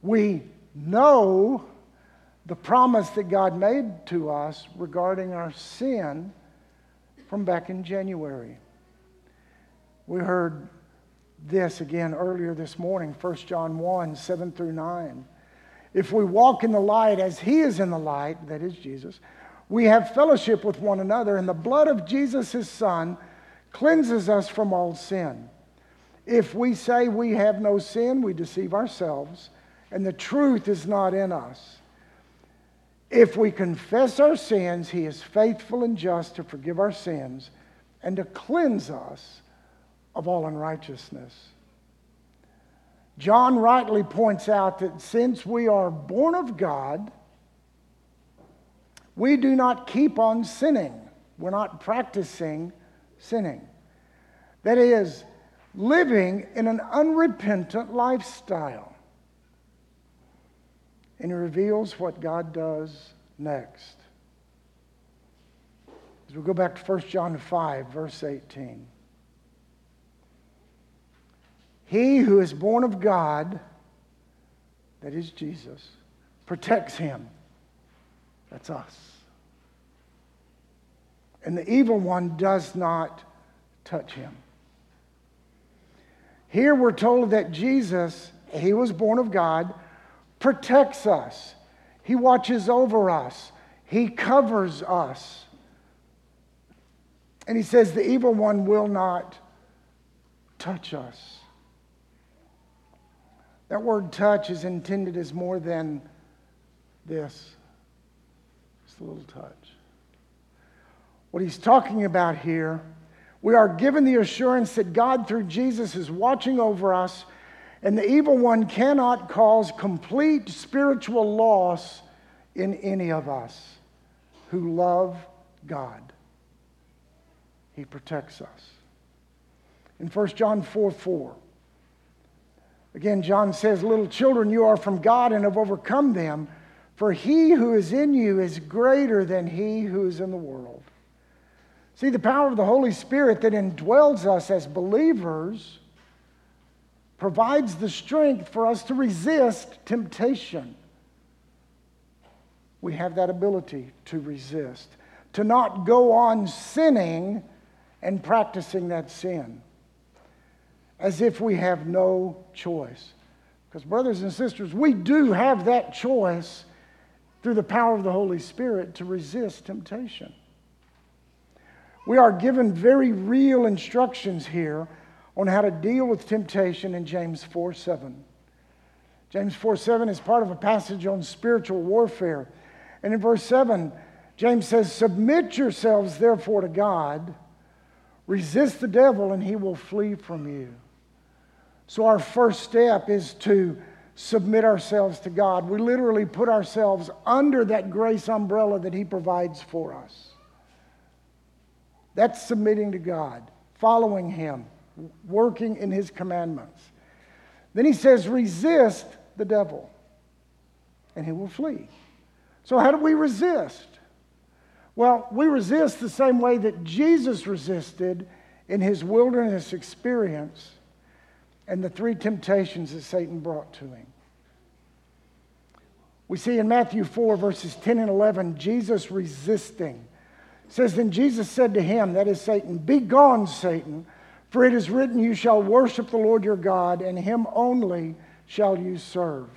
We 0.00 0.44
know 0.74 1.66
the 2.46 2.56
promise 2.56 3.10
that 3.10 3.28
God 3.28 3.58
made 3.58 4.06
to 4.06 4.30
us 4.30 4.66
regarding 4.76 5.34
our 5.34 5.52
sin 5.52 6.32
from 7.28 7.44
back 7.44 7.68
in 7.68 7.84
January. 7.84 8.56
We 10.06 10.20
heard 10.20 10.68
this 11.46 11.82
again 11.82 12.14
earlier 12.14 12.54
this 12.54 12.78
morning, 12.78 13.14
1 13.20 13.34
John 13.46 13.78
1 13.78 14.16
7 14.16 14.52
through 14.52 14.72
9. 14.72 15.26
If 15.96 16.12
we 16.12 16.26
walk 16.26 16.62
in 16.62 16.72
the 16.72 16.78
light 16.78 17.20
as 17.20 17.38
he 17.38 17.60
is 17.60 17.80
in 17.80 17.88
the 17.88 17.98
light, 17.98 18.48
that 18.48 18.60
is 18.60 18.74
Jesus, 18.74 19.18
we 19.70 19.86
have 19.86 20.12
fellowship 20.12 20.62
with 20.62 20.78
one 20.78 21.00
another, 21.00 21.38
and 21.38 21.48
the 21.48 21.54
blood 21.54 21.88
of 21.88 22.04
Jesus, 22.04 22.52
his 22.52 22.68
son, 22.68 23.16
cleanses 23.72 24.28
us 24.28 24.46
from 24.46 24.74
all 24.74 24.94
sin. 24.94 25.48
If 26.26 26.54
we 26.54 26.74
say 26.74 27.08
we 27.08 27.30
have 27.30 27.62
no 27.62 27.78
sin, 27.78 28.20
we 28.20 28.34
deceive 28.34 28.74
ourselves, 28.74 29.48
and 29.90 30.04
the 30.04 30.12
truth 30.12 30.68
is 30.68 30.86
not 30.86 31.14
in 31.14 31.32
us. 31.32 31.78
If 33.10 33.38
we 33.38 33.50
confess 33.50 34.20
our 34.20 34.36
sins, 34.36 34.90
he 34.90 35.06
is 35.06 35.22
faithful 35.22 35.82
and 35.82 35.96
just 35.96 36.36
to 36.36 36.44
forgive 36.44 36.78
our 36.78 36.92
sins 36.92 37.50
and 38.02 38.16
to 38.16 38.24
cleanse 38.24 38.90
us 38.90 39.40
of 40.14 40.28
all 40.28 40.46
unrighteousness. 40.46 41.34
John 43.18 43.56
rightly 43.56 44.02
points 44.02 44.48
out 44.48 44.78
that 44.80 45.00
since 45.00 45.46
we 45.46 45.68
are 45.68 45.90
born 45.90 46.34
of 46.34 46.56
God, 46.56 47.10
we 49.14 49.36
do 49.36 49.56
not 49.56 49.86
keep 49.86 50.18
on 50.18 50.44
sinning. 50.44 51.00
We're 51.38 51.50
not 51.50 51.80
practicing 51.80 52.72
sinning. 53.18 53.66
That 54.62 54.78
is, 54.78 55.24
living 55.74 56.46
in 56.54 56.66
an 56.66 56.80
unrepentant 56.80 57.94
lifestyle. 57.94 58.94
And 61.18 61.30
he 61.30 61.34
reveals 61.34 61.98
what 61.98 62.20
God 62.20 62.52
does 62.52 63.12
next. 63.38 63.96
As 66.28 66.34
we 66.34 66.42
go 66.42 66.52
back 66.52 66.74
to 66.74 66.92
1 66.92 67.00
John 67.08 67.38
5, 67.38 67.86
verse 67.88 68.22
18. 68.22 68.86
He 71.86 72.18
who 72.18 72.40
is 72.40 72.52
born 72.52 72.84
of 72.84 73.00
God, 73.00 73.60
that 75.00 75.14
is 75.14 75.30
Jesus, 75.30 75.88
protects 76.44 76.96
him. 76.96 77.28
That's 78.50 78.70
us. 78.70 79.12
And 81.44 81.56
the 81.56 81.68
evil 81.70 81.98
one 81.98 82.36
does 82.36 82.74
not 82.74 83.22
touch 83.84 84.12
him. 84.12 84.36
Here 86.48 86.74
we're 86.74 86.92
told 86.92 87.30
that 87.30 87.52
Jesus, 87.52 88.32
he 88.52 88.72
was 88.72 88.92
born 88.92 89.18
of 89.18 89.30
God, 89.30 89.72
protects 90.40 91.06
us. 91.06 91.54
He 92.02 92.14
watches 92.14 92.68
over 92.68 93.10
us. 93.10 93.52
He 93.84 94.08
covers 94.08 94.82
us. 94.82 95.44
And 97.46 97.56
he 97.56 97.62
says 97.62 97.92
the 97.92 98.04
evil 98.04 98.34
one 98.34 98.66
will 98.66 98.88
not 98.88 99.38
touch 100.58 100.94
us. 100.94 101.35
That 103.68 103.82
word 103.82 104.12
touch 104.12 104.50
is 104.50 104.64
intended 104.64 105.16
as 105.16 105.32
more 105.32 105.58
than 105.58 106.00
this, 107.04 107.50
just 108.86 109.00
a 109.00 109.04
little 109.04 109.24
touch. 109.24 109.72
What 111.30 111.42
he's 111.42 111.58
talking 111.58 112.04
about 112.04 112.38
here 112.38 112.80
we 113.42 113.54
are 113.54 113.68
given 113.68 114.04
the 114.04 114.16
assurance 114.16 114.74
that 114.74 114.92
God, 114.92 115.28
through 115.28 115.44
Jesus, 115.44 115.94
is 115.94 116.10
watching 116.10 116.58
over 116.58 116.92
us, 116.92 117.24
and 117.80 117.96
the 117.96 118.04
evil 118.04 118.36
one 118.36 118.66
cannot 118.66 119.28
cause 119.28 119.70
complete 119.78 120.48
spiritual 120.48 121.36
loss 121.36 122.02
in 122.56 122.74
any 122.74 123.12
of 123.12 123.28
us 123.28 123.76
who 124.50 124.74
love 124.74 125.16
God. 125.66 126.12
He 127.74 127.84
protects 127.84 128.40
us. 128.40 128.70
In 130.00 130.08
1 130.08 130.26
John 130.28 130.60
4 130.62 130.90
4, 130.90 131.36
again, 132.96 133.22
John 133.22 133.52
says, 133.52 133.84
Little 133.84 134.08
children, 134.08 134.50
you 134.50 134.64
are 134.64 134.76
from 134.76 135.00
God 135.00 135.32
and 135.32 135.44
have 135.44 135.56
overcome 135.56 136.14
them, 136.14 136.48
for 136.96 137.12
he 137.12 137.50
who 137.50 137.74
is 137.74 137.92
in 137.92 138.14
you 138.14 138.40
is 138.40 138.58
greater 138.58 139.24
than 139.24 139.46
he 139.46 139.82
who 139.82 140.08
is 140.08 140.18
in 140.18 140.30
the 140.30 140.36
world. 140.36 140.82
See, 141.94 142.08
the 142.08 142.18
power 142.18 142.48
of 142.48 142.56
the 142.56 142.64
Holy 142.64 142.92
Spirit 142.92 143.42
that 143.42 143.52
indwells 143.52 144.26
us 144.26 144.50
as 144.50 144.66
believers 144.66 145.78
provides 147.18 147.76
the 147.76 147.88
strength 147.88 148.48
for 148.48 148.66
us 148.66 148.82
to 148.84 148.94
resist 148.94 149.78
temptation. 149.86 150.74
We 152.80 152.94
have 152.94 153.14
that 153.14 153.30
ability 153.30 153.92
to 154.06 154.20
resist, 154.20 154.88
to 155.34 155.44
not 155.44 155.86
go 155.86 156.12
on 156.12 156.46
sinning 156.46 157.42
and 158.02 158.22
practicing 158.22 158.88
that 158.88 159.10
sin 159.10 159.62
as 160.98 161.20
if 161.20 161.40
we 161.40 161.56
have 161.56 161.86
no 161.86 162.44
choice. 162.54 163.12
Because, 163.68 163.84
brothers 163.84 164.22
and 164.22 164.32
sisters, 164.32 164.72
we 164.72 164.94
do 164.94 165.32
have 165.32 165.66
that 165.66 165.92
choice 165.92 166.64
through 167.42 167.54
the 167.54 167.62
power 167.62 167.94
of 167.94 168.02
the 168.02 168.12
Holy 168.12 168.38
Spirit 168.38 168.94
to 168.96 169.04
resist 169.04 169.66
temptation. 169.66 170.32
We 172.06 172.18
are 172.18 172.32
given 172.32 172.72
very 172.72 173.12
real 173.12 173.66
instructions 173.66 174.46
here 174.46 174.88
on 175.36 175.46
how 175.46 175.60
to 175.60 175.70
deal 175.70 176.06
with 176.06 176.26
temptation 176.26 176.94
in 176.94 177.04
James 177.04 177.44
4 177.44 177.74
7. 177.74 178.24
James 179.30 179.54
4 179.54 179.76
7 179.76 180.08
is 180.08 180.20
part 180.20 180.42
of 180.42 180.50
a 180.50 180.56
passage 180.56 181.06
on 181.06 181.22
spiritual 181.22 181.82
warfare. 181.82 182.48
And 183.02 183.12
in 183.12 183.20
verse 183.20 183.42
7, 183.42 183.92
James 184.36 184.66
says, 184.66 184.92
Submit 184.92 185.58
yourselves 185.58 186.18
therefore 186.18 186.62
to 186.62 186.68
God, 186.68 187.34
resist 188.26 188.80
the 188.80 188.88
devil, 188.88 189.32
and 189.32 189.42
he 189.42 189.56
will 189.56 189.76
flee 189.76 190.14
from 190.14 190.46
you. 190.48 190.74
So, 191.86 192.06
our 192.06 192.18
first 192.18 192.62
step 192.62 193.08
is 193.08 193.34
to 193.34 193.76
submit 194.16 194.64
ourselves 194.64 195.20
to 195.20 195.30
God. 195.30 195.68
We 195.68 195.78
literally 195.78 196.26
put 196.26 196.48
ourselves 196.48 197.10
under 197.24 197.64
that 197.66 197.90
grace 197.90 198.28
umbrella 198.28 198.80
that 198.80 198.94
he 198.94 199.04
provides 199.04 199.62
for 199.62 199.94
us. 199.94 200.30
That's 202.16 202.40
submitting 202.42 202.92
to 202.92 202.98
God, 202.98 203.42
following 203.74 204.30
Him, 204.30 204.64
working 205.28 205.76
in 205.76 205.92
His 205.92 206.10
commandments. 206.10 206.82
Then 207.74 207.84
he 207.84 207.92
says, 207.92 208.26
resist 208.26 209.06
the 209.36 209.44
devil, 209.44 209.90
and 211.14 211.26
he 211.26 211.32
will 211.32 211.46
flee. 211.46 211.88
So, 212.64 212.78
how 212.78 212.90
do 212.90 212.96
we 212.96 213.12
resist? 213.12 213.86
Well, 214.96 215.28
we 215.30 215.44
resist 215.44 216.00
the 216.00 216.08
same 216.08 216.40
way 216.40 216.56
that 216.56 216.84
Jesus 216.84 217.46
resisted 217.46 218.26
in 218.66 218.80
his 218.80 219.04
wilderness 219.04 219.74
experience 219.74 220.70
and 221.68 221.82
the 221.82 221.90
three 221.90 222.14
temptations 222.14 222.92
that 222.92 223.02
Satan 223.02 223.40
brought 223.40 223.72
to 223.74 223.84
him. 223.84 224.06
We 226.28 226.38
see 226.38 226.58
in 226.58 226.68
Matthew 226.68 227.04
4, 227.04 227.36
verses 227.36 227.76
10 227.76 227.98
and 227.98 228.08
11, 228.08 228.58
Jesus 228.58 229.10
resisting 229.10 230.06
says, 230.68 230.94
Then 230.94 231.10
Jesus 231.10 231.48
said 231.48 231.74
to 231.74 231.82
him, 231.82 232.14
that 232.14 232.28
is 232.28 232.40
Satan, 232.40 232.78
Be 232.78 233.00
gone, 233.00 233.46
Satan, 233.46 234.06
for 234.50 234.64
it 234.64 234.74
is 234.74 234.90
written, 234.90 235.18
You 235.18 235.34
shall 235.34 235.62
worship 235.62 236.10
the 236.10 236.16
Lord 236.16 236.44
your 236.44 236.56
God, 236.56 237.02
and 237.02 237.18
him 237.18 237.46
only 237.52 238.14
shall 238.46 238.78
you 238.78 238.98
serve. 238.98 239.48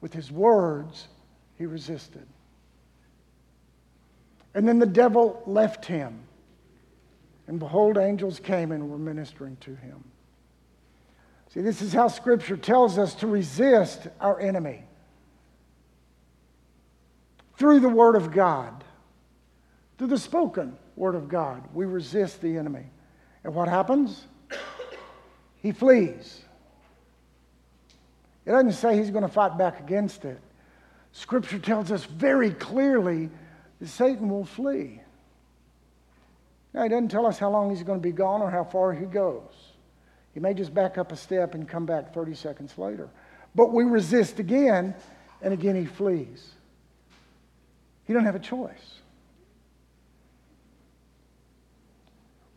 With 0.00 0.12
his 0.12 0.30
words, 0.30 1.08
he 1.58 1.66
resisted. 1.66 2.26
And 4.54 4.66
then 4.66 4.78
the 4.78 4.86
devil 4.86 5.42
left 5.46 5.84
him. 5.84 6.20
And 7.46 7.58
behold, 7.58 7.98
angels 7.98 8.40
came 8.40 8.72
and 8.72 8.90
were 8.90 8.98
ministering 8.98 9.56
to 9.60 9.74
him. 9.76 10.02
See, 11.52 11.60
this 11.60 11.80
is 11.80 11.92
how 11.92 12.08
Scripture 12.08 12.56
tells 12.56 12.98
us 12.98 13.14
to 13.16 13.26
resist 13.26 14.08
our 14.20 14.38
enemy 14.40 14.82
through 17.56 17.80
the 17.80 17.88
Word 17.88 18.16
of 18.16 18.32
God. 18.32 18.84
Through 19.98 20.08
the 20.08 20.18
spoken 20.18 20.76
word 20.94 21.14
of 21.14 21.28
God, 21.28 21.62
we 21.72 21.86
resist 21.86 22.40
the 22.40 22.56
enemy. 22.58 22.84
And 23.44 23.54
what 23.54 23.68
happens? 23.68 24.26
He 25.62 25.72
flees. 25.72 26.42
It 28.44 28.50
doesn't 28.50 28.72
say 28.72 28.96
he's 28.96 29.10
going 29.10 29.22
to 29.22 29.32
fight 29.32 29.56
back 29.58 29.80
against 29.80 30.24
it. 30.24 30.38
Scripture 31.12 31.58
tells 31.58 31.90
us 31.90 32.04
very 32.04 32.50
clearly 32.50 33.30
that 33.80 33.88
Satan 33.88 34.28
will 34.28 34.44
flee. 34.44 35.00
Now, 36.74 36.82
he 36.82 36.88
doesn't 36.90 37.08
tell 37.08 37.26
us 37.26 37.38
how 37.38 37.50
long 37.50 37.70
he's 37.70 37.82
going 37.82 37.98
to 37.98 38.02
be 38.02 38.12
gone 38.12 38.42
or 38.42 38.50
how 38.50 38.64
far 38.64 38.92
he 38.92 39.06
goes. 39.06 39.50
He 40.36 40.40
may 40.40 40.52
just 40.52 40.74
back 40.74 40.98
up 40.98 41.12
a 41.12 41.16
step 41.16 41.54
and 41.54 41.66
come 41.66 41.86
back 41.86 42.12
30 42.12 42.34
seconds 42.34 42.76
later. 42.76 43.08
But 43.54 43.72
we 43.72 43.84
resist 43.84 44.38
again, 44.38 44.94
and 45.40 45.54
again 45.54 45.74
he 45.74 45.86
flees. 45.86 46.50
He 48.04 48.12
don't 48.12 48.26
have 48.26 48.34
a 48.34 48.38
choice. 48.38 49.00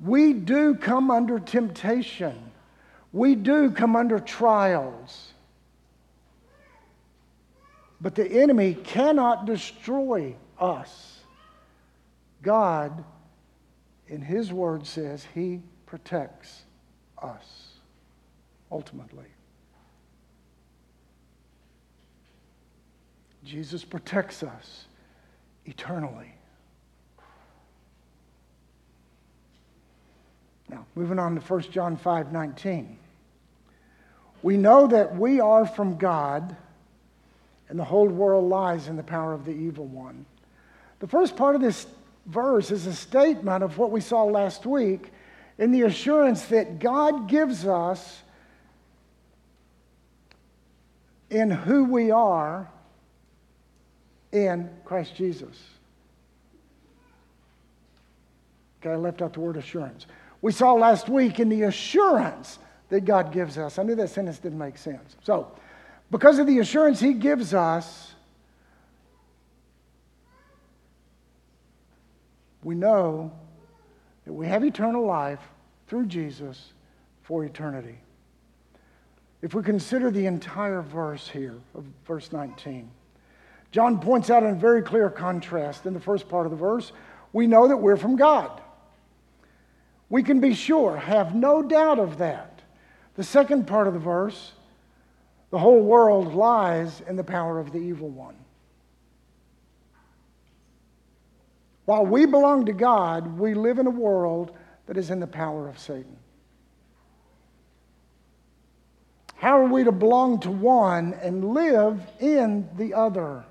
We 0.02 0.34
do 0.34 0.76
come 0.76 1.10
under 1.10 1.40
temptation. 1.40 2.52
We 3.14 3.36
do 3.36 3.72
come 3.72 3.96
under 3.96 4.20
trials. 4.20 5.32
But 8.02 8.14
the 8.14 8.30
enemy 8.30 8.74
cannot 8.74 9.46
destroy 9.46 10.36
us. 10.60 11.22
God, 12.42 13.06
in 14.10 14.22
His 14.22 14.52
Word, 14.52 14.86
says 14.86 15.26
He 15.34 15.62
protects 15.86 16.64
us 17.22 17.69
ultimately. 18.72 19.26
Jesus 23.44 23.84
protects 23.84 24.44
us 24.44 24.86
eternally. 25.66 26.34
Now, 30.70 30.86
moving 30.94 31.18
on 31.18 31.36
to 31.36 31.42
1 31.42 31.62
John 31.72 31.98
5 31.98 32.32
19. 32.32 32.98
We 34.42 34.56
know 34.56 34.88
that 34.88 35.16
we 35.16 35.40
are 35.40 35.66
from 35.66 35.98
God, 35.98 36.56
and 37.68 37.80
the 37.80 37.84
whole 37.84 38.08
world 38.08 38.48
lies 38.48 38.88
in 38.88 38.96
the 38.96 39.04
power 39.04 39.34
of 39.34 39.46
the 39.46 39.52
evil 39.52 39.86
one. 39.86 40.26
The 41.00 41.08
first 41.08 41.36
part 41.36 41.56
of 41.56 41.62
this 41.62 41.88
verse 42.26 42.72
is 42.72 42.86
a 42.86 42.94
statement 42.94 43.64
of 43.64 43.78
what 43.78 43.92
we 43.92 44.02
saw 44.02 44.24
last 44.24 44.66
week 44.66 45.12
in 45.58 45.72
the 45.72 45.82
assurance 45.82 46.46
that 46.46 46.80
God 46.80 47.28
gives 47.28 47.66
us 47.66 48.22
in 51.30 51.50
who 51.50 51.86
we 51.86 52.12
are 52.12 52.70
in 54.32 54.70
Christ 54.86 55.16
Jesus. 55.16 55.58
Okay, 58.82 58.92
I 58.92 58.96
left 58.96 59.22
out 59.22 59.34
the 59.34 59.40
word 59.40 59.58
assurance. 59.58 60.06
We 60.42 60.52
saw 60.52 60.74
last 60.74 61.10
week 61.10 61.40
in 61.40 61.50
the 61.50 61.64
assurance 61.64 62.60
that 62.90 63.02
God 63.02 63.32
gives 63.34 63.58
us. 63.58 63.78
I 63.78 63.84
knew 63.84 63.96
that 63.96 64.10
sentence 64.10 64.40
didn't 64.40 64.58
make 64.58 64.78
sense. 64.78 65.16
So, 65.24 65.52
because 66.12 66.40
of 66.40 66.48
the 66.48 66.60
assurance 66.60 67.00
He 67.00 67.14
gives 67.14 67.54
us, 67.54 68.14
we 72.64 72.76
know 72.76 73.32
that 74.26 74.34
we 74.34 74.48
have 74.48 74.64
eternal 74.64 75.06
life 75.06 75.42
through 75.88 76.06
Jesus 76.06 76.74
for 77.24 77.44
eternity. 77.44 78.00
If 79.42 79.54
we 79.54 79.64
consider 79.64 80.12
the 80.12 80.26
entire 80.26 80.82
verse 80.82 81.28
here 81.28 81.56
of 81.74 81.86
verse 82.06 82.32
19, 82.32 82.90
John 83.72 84.00
points 84.00 84.30
out 84.30 84.44
in 84.44 84.60
very 84.60 84.82
clear 84.82 85.10
contrast 85.10 85.86
in 85.86 85.94
the 85.94 86.00
first 86.00 86.28
part 86.28 86.46
of 86.46 86.52
the 86.52 86.58
verse, 86.58 86.92
we 87.32 87.48
know 87.48 87.68
that 87.68 87.78
we're 87.78 87.98
from 87.98 88.16
God. 88.16 88.62
We 90.10 90.24
can 90.24 90.40
be 90.40 90.54
sure, 90.54 90.98
have 90.98 91.36
no 91.36 91.62
doubt 91.62 92.00
of 92.00 92.18
that. 92.18 92.62
The 93.16 93.24
second 93.24 93.68
part 93.68 93.88
of 93.88 93.94
the 93.94 94.00
verse, 94.00 94.54
the 95.52 95.60
whole 95.60 95.82
world 95.82 96.34
lies 96.34 97.02
in 97.08 97.16
the 97.16 97.24
power 97.24 97.60
of 97.60 97.72
the 97.72 97.80
evil 97.80 98.10
one. 98.10 98.36
While 101.86 102.06
we 102.06 102.26
belong 102.26 102.66
to 102.66 102.74
God, 102.74 103.40
we 103.40 103.54
live 103.54 103.80
in 103.80 103.88
a 103.88 103.92
world 103.92 104.56
that 104.88 104.98
is 104.98 105.12
in 105.12 105.20
the 105.20 105.28
power 105.28 105.68
of 105.68 105.80
Satan. 105.80 106.18
How 109.40 109.62
are 109.62 109.70
we 109.70 109.86
to 109.86 109.92
belong 109.94 110.42
to 110.42 110.52
one 110.52 111.14
and 111.14 111.54
live 111.54 112.02
in 112.20 112.68
the 112.76 112.94
other? 112.94 113.46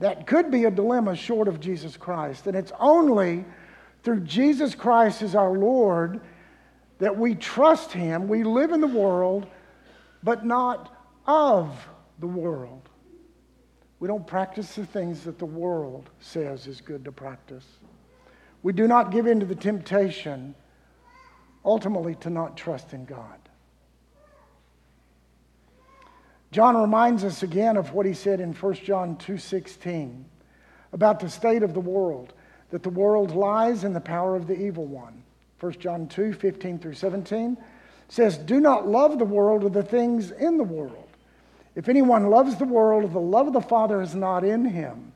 That 0.00 0.26
could 0.26 0.50
be 0.50 0.64
a 0.64 0.72
dilemma 0.72 1.14
short 1.14 1.46
of 1.46 1.60
Jesus 1.60 1.96
Christ. 1.96 2.48
And 2.48 2.56
it's 2.56 2.72
only 2.80 3.44
through 4.02 4.22
Jesus 4.22 4.74
Christ 4.74 5.22
as 5.22 5.36
our 5.36 5.56
Lord 5.56 6.20
that 6.98 7.16
we 7.16 7.36
trust 7.36 7.92
Him. 7.92 8.26
We 8.26 8.42
live 8.42 8.72
in 8.72 8.80
the 8.80 8.88
world, 8.88 9.46
but 10.24 10.44
not 10.44 10.92
of 11.24 11.86
the 12.18 12.26
world. 12.26 12.88
We 14.00 14.08
don't 14.08 14.26
practice 14.26 14.74
the 14.74 14.84
things 14.84 15.22
that 15.22 15.38
the 15.38 15.46
world 15.46 16.10
says 16.18 16.66
is 16.66 16.80
good 16.80 17.04
to 17.04 17.12
practice. 17.12 17.64
We 18.64 18.72
do 18.72 18.88
not 18.88 19.12
give 19.12 19.28
in 19.28 19.38
to 19.38 19.46
the 19.46 19.54
temptation, 19.54 20.56
ultimately, 21.64 22.16
to 22.16 22.30
not 22.30 22.56
trust 22.56 22.92
in 22.92 23.04
God. 23.04 23.43
John 26.54 26.76
reminds 26.76 27.24
us 27.24 27.42
again 27.42 27.76
of 27.76 27.94
what 27.94 28.06
he 28.06 28.14
said 28.14 28.38
in 28.38 28.52
1 28.52 28.74
John 28.74 29.16
2:16 29.16 30.24
about 30.92 31.18
the 31.18 31.28
state 31.28 31.64
of 31.64 31.74
the 31.74 31.80
world, 31.80 32.32
that 32.70 32.84
the 32.84 32.90
world 32.90 33.34
lies 33.34 33.82
in 33.82 33.92
the 33.92 34.00
power 34.00 34.36
of 34.36 34.46
the 34.46 34.54
evil 34.54 34.86
one. 34.86 35.24
1 35.58 35.80
John 35.80 36.06
2:15 36.06 36.78
through 36.80 36.94
17 36.94 37.56
says, 38.06 38.38
Do 38.38 38.60
not 38.60 38.86
love 38.86 39.18
the 39.18 39.24
world 39.24 39.64
or 39.64 39.68
the 39.68 39.82
things 39.82 40.30
in 40.30 40.56
the 40.56 40.62
world. 40.62 41.08
If 41.74 41.88
anyone 41.88 42.30
loves 42.30 42.54
the 42.54 42.66
world, 42.66 43.12
the 43.12 43.18
love 43.18 43.48
of 43.48 43.52
the 43.52 43.60
Father 43.60 44.00
is 44.00 44.14
not 44.14 44.44
in 44.44 44.64
him. 44.64 45.12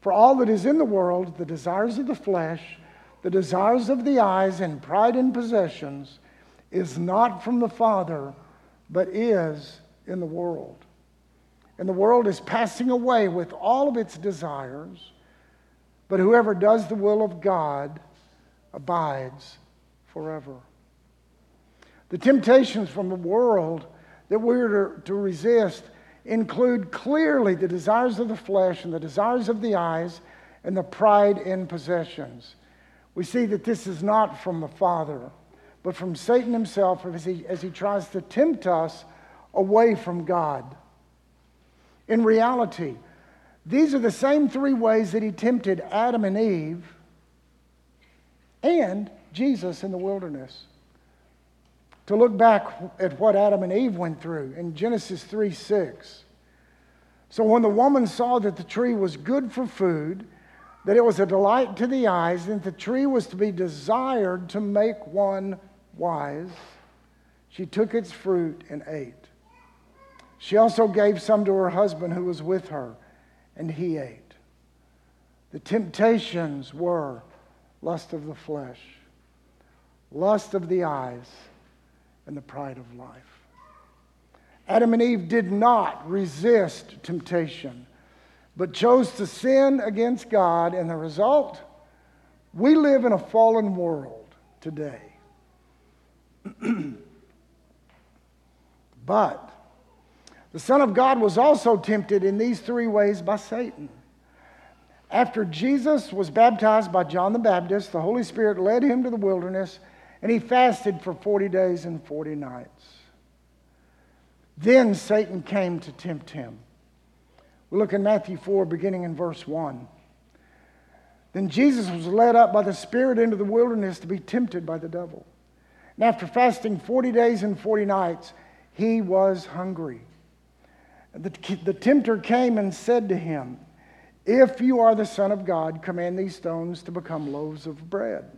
For 0.00 0.12
all 0.12 0.36
that 0.36 0.48
is 0.48 0.64
in 0.64 0.78
the 0.78 0.84
world, 0.84 1.38
the 1.38 1.44
desires 1.44 1.98
of 1.98 2.06
the 2.06 2.14
flesh, 2.14 2.78
the 3.22 3.30
desires 3.30 3.88
of 3.88 4.04
the 4.04 4.20
eyes, 4.20 4.60
and 4.60 4.80
pride 4.80 5.16
in 5.16 5.32
possessions, 5.32 6.20
is 6.70 6.96
not 7.00 7.42
from 7.42 7.58
the 7.58 7.68
Father, 7.68 8.32
but 8.88 9.08
is 9.08 9.80
in 10.08 10.20
the 10.20 10.26
world. 10.26 10.84
And 11.78 11.88
the 11.88 11.92
world 11.92 12.26
is 12.26 12.40
passing 12.40 12.90
away 12.90 13.28
with 13.28 13.52
all 13.52 13.88
of 13.88 13.96
its 13.96 14.18
desires, 14.18 15.12
but 16.08 16.18
whoever 16.18 16.54
does 16.54 16.88
the 16.88 16.94
will 16.94 17.22
of 17.22 17.40
God 17.40 18.00
abides 18.72 19.58
forever. 20.06 20.56
The 22.08 22.18
temptations 22.18 22.88
from 22.88 23.08
the 23.08 23.14
world 23.14 23.86
that 24.28 24.38
we're 24.38 25.00
to 25.04 25.14
resist 25.14 25.84
include 26.24 26.90
clearly 26.90 27.54
the 27.54 27.68
desires 27.68 28.18
of 28.18 28.28
the 28.28 28.36
flesh 28.36 28.84
and 28.84 28.92
the 28.92 29.00
desires 29.00 29.48
of 29.48 29.60
the 29.60 29.74
eyes 29.74 30.20
and 30.64 30.76
the 30.76 30.82
pride 30.82 31.38
in 31.38 31.66
possessions. 31.66 32.56
We 33.14 33.24
see 33.24 33.46
that 33.46 33.64
this 33.64 33.86
is 33.86 34.02
not 34.02 34.42
from 34.42 34.60
the 34.60 34.68
Father, 34.68 35.30
but 35.82 35.96
from 35.96 36.14
Satan 36.14 36.52
himself 36.52 37.06
as 37.06 37.24
he, 37.24 37.46
as 37.46 37.62
he 37.62 37.70
tries 37.70 38.08
to 38.08 38.20
tempt 38.20 38.66
us 38.66 39.04
away 39.58 39.96
from 39.96 40.24
God. 40.24 40.64
In 42.06 42.22
reality, 42.22 42.94
these 43.66 43.94
are 43.94 43.98
the 43.98 44.10
same 44.10 44.48
three 44.48 44.72
ways 44.72 45.12
that 45.12 45.22
he 45.22 45.32
tempted 45.32 45.80
Adam 45.90 46.24
and 46.24 46.38
Eve 46.38 46.82
and 48.62 49.10
Jesus 49.32 49.84
in 49.84 49.90
the 49.90 49.98
wilderness. 49.98 50.62
To 52.06 52.16
look 52.16 52.34
back 52.36 52.72
at 52.98 53.18
what 53.20 53.36
Adam 53.36 53.62
and 53.62 53.72
Eve 53.72 53.96
went 53.96 54.22
through 54.22 54.54
in 54.56 54.74
Genesis 54.74 55.22
3 55.24 55.52
6. 55.52 56.24
So 57.28 57.44
when 57.44 57.60
the 57.60 57.68
woman 57.68 58.06
saw 58.06 58.38
that 58.38 58.56
the 58.56 58.64
tree 58.64 58.94
was 58.94 59.18
good 59.18 59.52
for 59.52 59.66
food, 59.66 60.26
that 60.86 60.96
it 60.96 61.04
was 61.04 61.20
a 61.20 61.26
delight 61.26 61.76
to 61.76 61.86
the 61.86 62.06
eyes, 62.06 62.48
and 62.48 62.62
that 62.62 62.72
the 62.72 62.80
tree 62.80 63.04
was 63.04 63.26
to 63.26 63.36
be 63.36 63.52
desired 63.52 64.48
to 64.50 64.60
make 64.60 65.06
one 65.08 65.58
wise, 65.98 66.48
she 67.50 67.66
took 67.66 67.92
its 67.92 68.10
fruit 68.10 68.62
and 68.70 68.82
ate. 68.86 69.17
She 70.38 70.56
also 70.56 70.86
gave 70.86 71.20
some 71.20 71.44
to 71.44 71.52
her 71.52 71.70
husband 71.70 72.14
who 72.14 72.24
was 72.24 72.42
with 72.42 72.68
her, 72.68 72.94
and 73.56 73.70
he 73.70 73.98
ate. 73.98 74.34
The 75.52 75.58
temptations 75.58 76.72
were 76.72 77.22
lust 77.82 78.12
of 78.12 78.26
the 78.26 78.34
flesh, 78.34 78.80
lust 80.12 80.54
of 80.54 80.68
the 80.68 80.84
eyes, 80.84 81.28
and 82.26 82.36
the 82.36 82.42
pride 82.42 82.78
of 82.78 82.94
life. 82.94 83.38
Adam 84.68 84.92
and 84.92 85.02
Eve 85.02 85.28
did 85.28 85.50
not 85.50 86.08
resist 86.08 87.02
temptation, 87.02 87.86
but 88.56 88.72
chose 88.74 89.10
to 89.12 89.26
sin 89.26 89.80
against 89.80 90.28
God, 90.28 90.74
and 90.74 90.90
the 90.90 90.96
result? 90.96 91.60
We 92.52 92.74
live 92.74 93.04
in 93.04 93.12
a 93.12 93.18
fallen 93.18 93.74
world 93.74 94.26
today. 94.60 95.00
but 99.06 99.47
the 100.52 100.58
Son 100.58 100.80
of 100.80 100.94
God 100.94 101.20
was 101.20 101.36
also 101.36 101.76
tempted 101.76 102.24
in 102.24 102.38
these 102.38 102.60
three 102.60 102.86
ways 102.86 103.20
by 103.20 103.36
Satan. 103.36 103.88
After 105.10 105.44
Jesus 105.44 106.12
was 106.12 106.30
baptized 106.30 106.92
by 106.92 107.04
John 107.04 107.32
the 107.32 107.38
Baptist, 107.38 107.92
the 107.92 108.00
Holy 108.00 108.22
Spirit 108.22 108.58
led 108.58 108.82
him 108.82 109.02
to 109.04 109.10
the 109.10 109.16
wilderness 109.16 109.78
and 110.20 110.30
he 110.30 110.38
fasted 110.38 111.00
for 111.00 111.14
40 111.14 111.48
days 111.48 111.84
and 111.84 112.04
40 112.04 112.34
nights. 112.34 112.86
Then 114.56 114.94
Satan 114.94 115.42
came 115.42 115.78
to 115.80 115.92
tempt 115.92 116.30
him. 116.30 116.58
We 117.70 117.78
look 117.78 117.92
in 117.92 118.02
Matthew 118.02 118.36
4, 118.38 118.64
beginning 118.64 119.04
in 119.04 119.14
verse 119.14 119.46
1. 119.46 119.86
Then 121.32 121.48
Jesus 121.48 121.88
was 121.90 122.06
led 122.06 122.34
up 122.34 122.52
by 122.52 122.62
the 122.62 122.72
Spirit 122.72 123.18
into 123.18 123.36
the 123.36 123.44
wilderness 123.44 123.98
to 124.00 124.06
be 124.06 124.18
tempted 124.18 124.66
by 124.66 124.78
the 124.78 124.88
devil. 124.88 125.24
And 125.96 126.04
after 126.04 126.26
fasting 126.26 126.80
40 126.80 127.12
days 127.12 127.42
and 127.42 127.58
40 127.58 127.84
nights, 127.84 128.32
he 128.72 129.00
was 129.00 129.46
hungry. 129.46 130.00
The, 131.14 131.30
the 131.64 131.74
tempter 131.74 132.18
came 132.18 132.58
and 132.58 132.72
said 132.72 133.08
to 133.08 133.16
him, 133.16 133.58
If 134.26 134.60
you 134.60 134.80
are 134.80 134.94
the 134.94 135.06
Son 135.06 135.32
of 135.32 135.44
God, 135.44 135.82
command 135.82 136.18
these 136.18 136.36
stones 136.36 136.82
to 136.84 136.90
become 136.90 137.32
loaves 137.32 137.66
of 137.66 137.88
bread. 137.88 138.30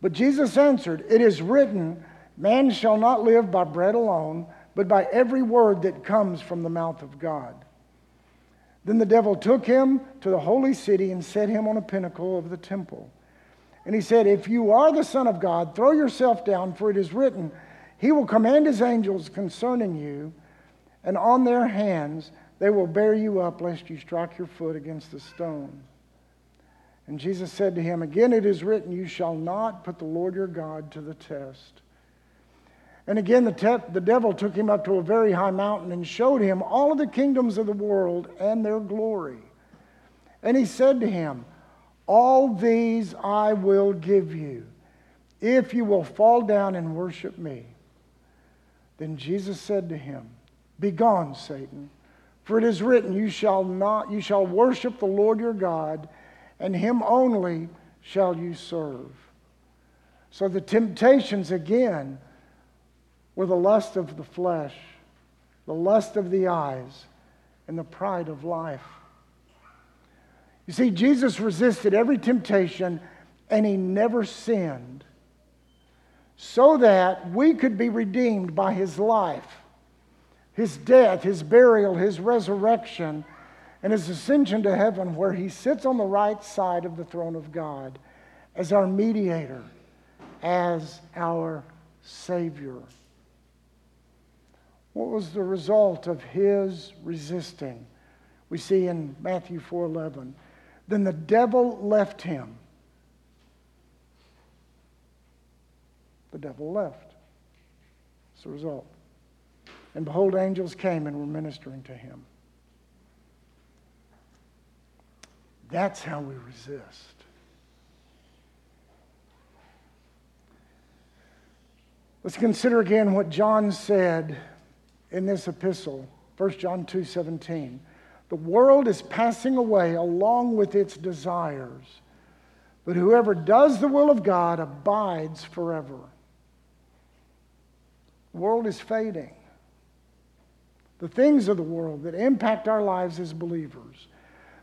But 0.00 0.12
Jesus 0.12 0.56
answered, 0.56 1.04
It 1.08 1.20
is 1.20 1.42
written, 1.42 2.04
Man 2.36 2.70
shall 2.70 2.96
not 2.96 3.24
live 3.24 3.50
by 3.50 3.64
bread 3.64 3.94
alone, 3.94 4.46
but 4.74 4.86
by 4.86 5.08
every 5.12 5.42
word 5.42 5.82
that 5.82 6.04
comes 6.04 6.40
from 6.40 6.62
the 6.62 6.70
mouth 6.70 7.02
of 7.02 7.18
God. 7.18 7.54
Then 8.84 8.98
the 8.98 9.06
devil 9.06 9.34
took 9.34 9.66
him 9.66 10.00
to 10.20 10.30
the 10.30 10.38
holy 10.38 10.72
city 10.72 11.10
and 11.10 11.24
set 11.24 11.48
him 11.48 11.66
on 11.66 11.76
a 11.76 11.82
pinnacle 11.82 12.38
of 12.38 12.48
the 12.48 12.56
temple. 12.56 13.10
And 13.84 13.94
he 13.94 14.00
said, 14.00 14.26
If 14.26 14.48
you 14.48 14.70
are 14.70 14.92
the 14.92 15.02
Son 15.02 15.26
of 15.26 15.40
God, 15.40 15.74
throw 15.74 15.90
yourself 15.90 16.44
down, 16.44 16.74
for 16.74 16.90
it 16.90 16.96
is 16.96 17.12
written, 17.12 17.50
He 17.98 18.12
will 18.12 18.26
command 18.26 18.66
His 18.66 18.80
angels 18.80 19.28
concerning 19.28 19.96
you, 19.96 20.32
and 21.04 21.16
on 21.16 21.44
their 21.44 21.66
hands 21.66 22.30
they 22.58 22.70
will 22.70 22.86
bear 22.86 23.14
you 23.14 23.40
up, 23.40 23.60
lest 23.60 23.88
you 23.88 23.98
strike 23.98 24.36
your 24.36 24.48
foot 24.48 24.76
against 24.76 25.12
the 25.12 25.20
stone. 25.20 25.82
And 27.06 27.18
Jesus 27.18 27.50
said 27.52 27.74
to 27.76 27.82
him, 27.82 28.02
Again 28.02 28.32
it 28.32 28.44
is 28.44 28.62
written, 28.62 28.92
You 28.92 29.06
shall 29.06 29.34
not 29.34 29.84
put 29.84 29.98
the 29.98 30.04
Lord 30.04 30.34
your 30.34 30.46
God 30.46 30.90
to 30.92 31.00
the 31.00 31.14
test. 31.14 31.80
And 33.06 33.18
again, 33.18 33.44
the, 33.44 33.52
te- 33.52 33.92
the 33.92 34.02
devil 34.02 34.34
took 34.34 34.54
him 34.54 34.68
up 34.68 34.84
to 34.84 34.96
a 34.96 35.02
very 35.02 35.32
high 35.32 35.50
mountain 35.50 35.92
and 35.92 36.06
showed 36.06 36.42
him 36.42 36.62
all 36.62 36.92
of 36.92 36.98
the 36.98 37.06
kingdoms 37.06 37.56
of 37.56 37.64
the 37.64 37.72
world 37.72 38.28
and 38.38 38.62
their 38.62 38.80
glory. 38.80 39.38
And 40.42 40.54
he 40.54 40.66
said 40.66 41.00
to 41.00 41.10
him, 41.10 41.46
All 42.06 42.54
these 42.54 43.14
I 43.14 43.54
will 43.54 43.94
give 43.94 44.34
you, 44.34 44.66
if 45.40 45.72
you 45.72 45.86
will 45.86 46.04
fall 46.04 46.42
down 46.42 46.74
and 46.74 46.94
worship 46.94 47.38
me. 47.38 47.64
Then 48.98 49.16
Jesus 49.16 49.58
said 49.58 49.88
to 49.88 49.96
him, 49.96 50.28
Begone, 50.80 51.34
Satan, 51.34 51.90
for 52.44 52.58
it 52.58 52.64
is 52.64 52.82
written, 52.82 53.12
You 53.12 53.28
shall 53.28 53.64
not, 53.64 54.10
you 54.10 54.20
shall 54.20 54.46
worship 54.46 54.98
the 54.98 55.06
Lord 55.06 55.40
your 55.40 55.52
God, 55.52 56.08
and 56.60 56.74
him 56.74 57.02
only 57.02 57.68
shall 58.00 58.36
you 58.36 58.54
serve. 58.54 59.10
So 60.30 60.48
the 60.48 60.60
temptations 60.60 61.50
again 61.50 62.18
were 63.34 63.46
the 63.46 63.56
lust 63.56 63.96
of 63.96 64.16
the 64.16 64.24
flesh, 64.24 64.74
the 65.66 65.74
lust 65.74 66.16
of 66.16 66.30
the 66.30 66.48
eyes, 66.48 67.04
and 67.66 67.78
the 67.78 67.84
pride 67.84 68.28
of 68.28 68.44
life. 68.44 68.84
You 70.66 70.72
see, 70.72 70.90
Jesus 70.90 71.40
resisted 71.40 71.94
every 71.94 72.18
temptation 72.18 73.00
and 73.50 73.64
he 73.64 73.76
never 73.76 74.24
sinned 74.24 75.04
so 76.36 76.76
that 76.78 77.30
we 77.30 77.54
could 77.54 77.76
be 77.76 77.88
redeemed 77.88 78.54
by 78.54 78.72
his 78.72 78.98
life, 78.98 79.46
his 80.58 80.76
death, 80.76 81.22
his 81.22 81.44
burial, 81.44 81.94
his 81.94 82.18
resurrection, 82.18 83.24
and 83.80 83.92
his 83.92 84.08
ascension 84.08 84.60
to 84.64 84.74
heaven, 84.74 85.14
where 85.14 85.32
he 85.32 85.48
sits 85.48 85.86
on 85.86 85.96
the 85.96 86.04
right 86.04 86.42
side 86.42 86.84
of 86.84 86.96
the 86.96 87.04
throne 87.04 87.36
of 87.36 87.52
God 87.52 87.96
as 88.56 88.72
our 88.72 88.84
mediator, 88.84 89.62
as 90.42 91.00
our 91.14 91.62
Savior. 92.02 92.74
What 94.94 95.10
was 95.10 95.30
the 95.30 95.44
result 95.44 96.08
of 96.08 96.24
his 96.24 96.92
resisting? 97.04 97.86
We 98.50 98.58
see 98.58 98.88
in 98.88 99.14
Matthew 99.20 99.60
4:11. 99.60 100.34
Then 100.88 101.04
the 101.04 101.12
devil 101.12 101.78
left 101.86 102.20
him. 102.20 102.58
The 106.32 106.38
devil 106.38 106.72
left. 106.72 107.14
That's 108.32 108.42
the 108.42 108.50
result. 108.50 108.97
And 109.94 110.04
behold, 110.04 110.34
angels 110.34 110.74
came 110.74 111.06
and 111.06 111.18
were 111.18 111.26
ministering 111.26 111.82
to 111.84 111.94
him. 111.94 112.24
That's 115.70 116.02
how 116.02 116.20
we 116.20 116.34
resist. 116.34 117.14
Let's 122.24 122.36
consider 122.36 122.80
again 122.80 123.12
what 123.12 123.30
John 123.30 123.70
said 123.72 124.36
in 125.10 125.24
this 125.24 125.48
epistle, 125.48 126.06
1 126.36 126.50
John 126.58 126.84
2 126.84 127.04
17. 127.04 127.80
The 128.28 128.36
world 128.36 128.88
is 128.88 129.00
passing 129.02 129.56
away 129.56 129.94
along 129.94 130.56
with 130.56 130.74
its 130.74 130.96
desires, 130.96 131.86
but 132.84 132.96
whoever 132.96 133.34
does 133.34 133.80
the 133.80 133.88
will 133.88 134.10
of 134.10 134.22
God 134.22 134.60
abides 134.60 135.44
forever. 135.44 135.98
The 138.32 138.38
world 138.38 138.66
is 138.66 138.80
fading. 138.80 139.34
The 140.98 141.08
things 141.08 141.48
of 141.48 141.56
the 141.56 141.62
world 141.62 142.02
that 142.02 142.14
impact 142.14 142.66
our 142.68 142.82
lives 142.82 143.20
as 143.20 143.32
believers, 143.32 144.08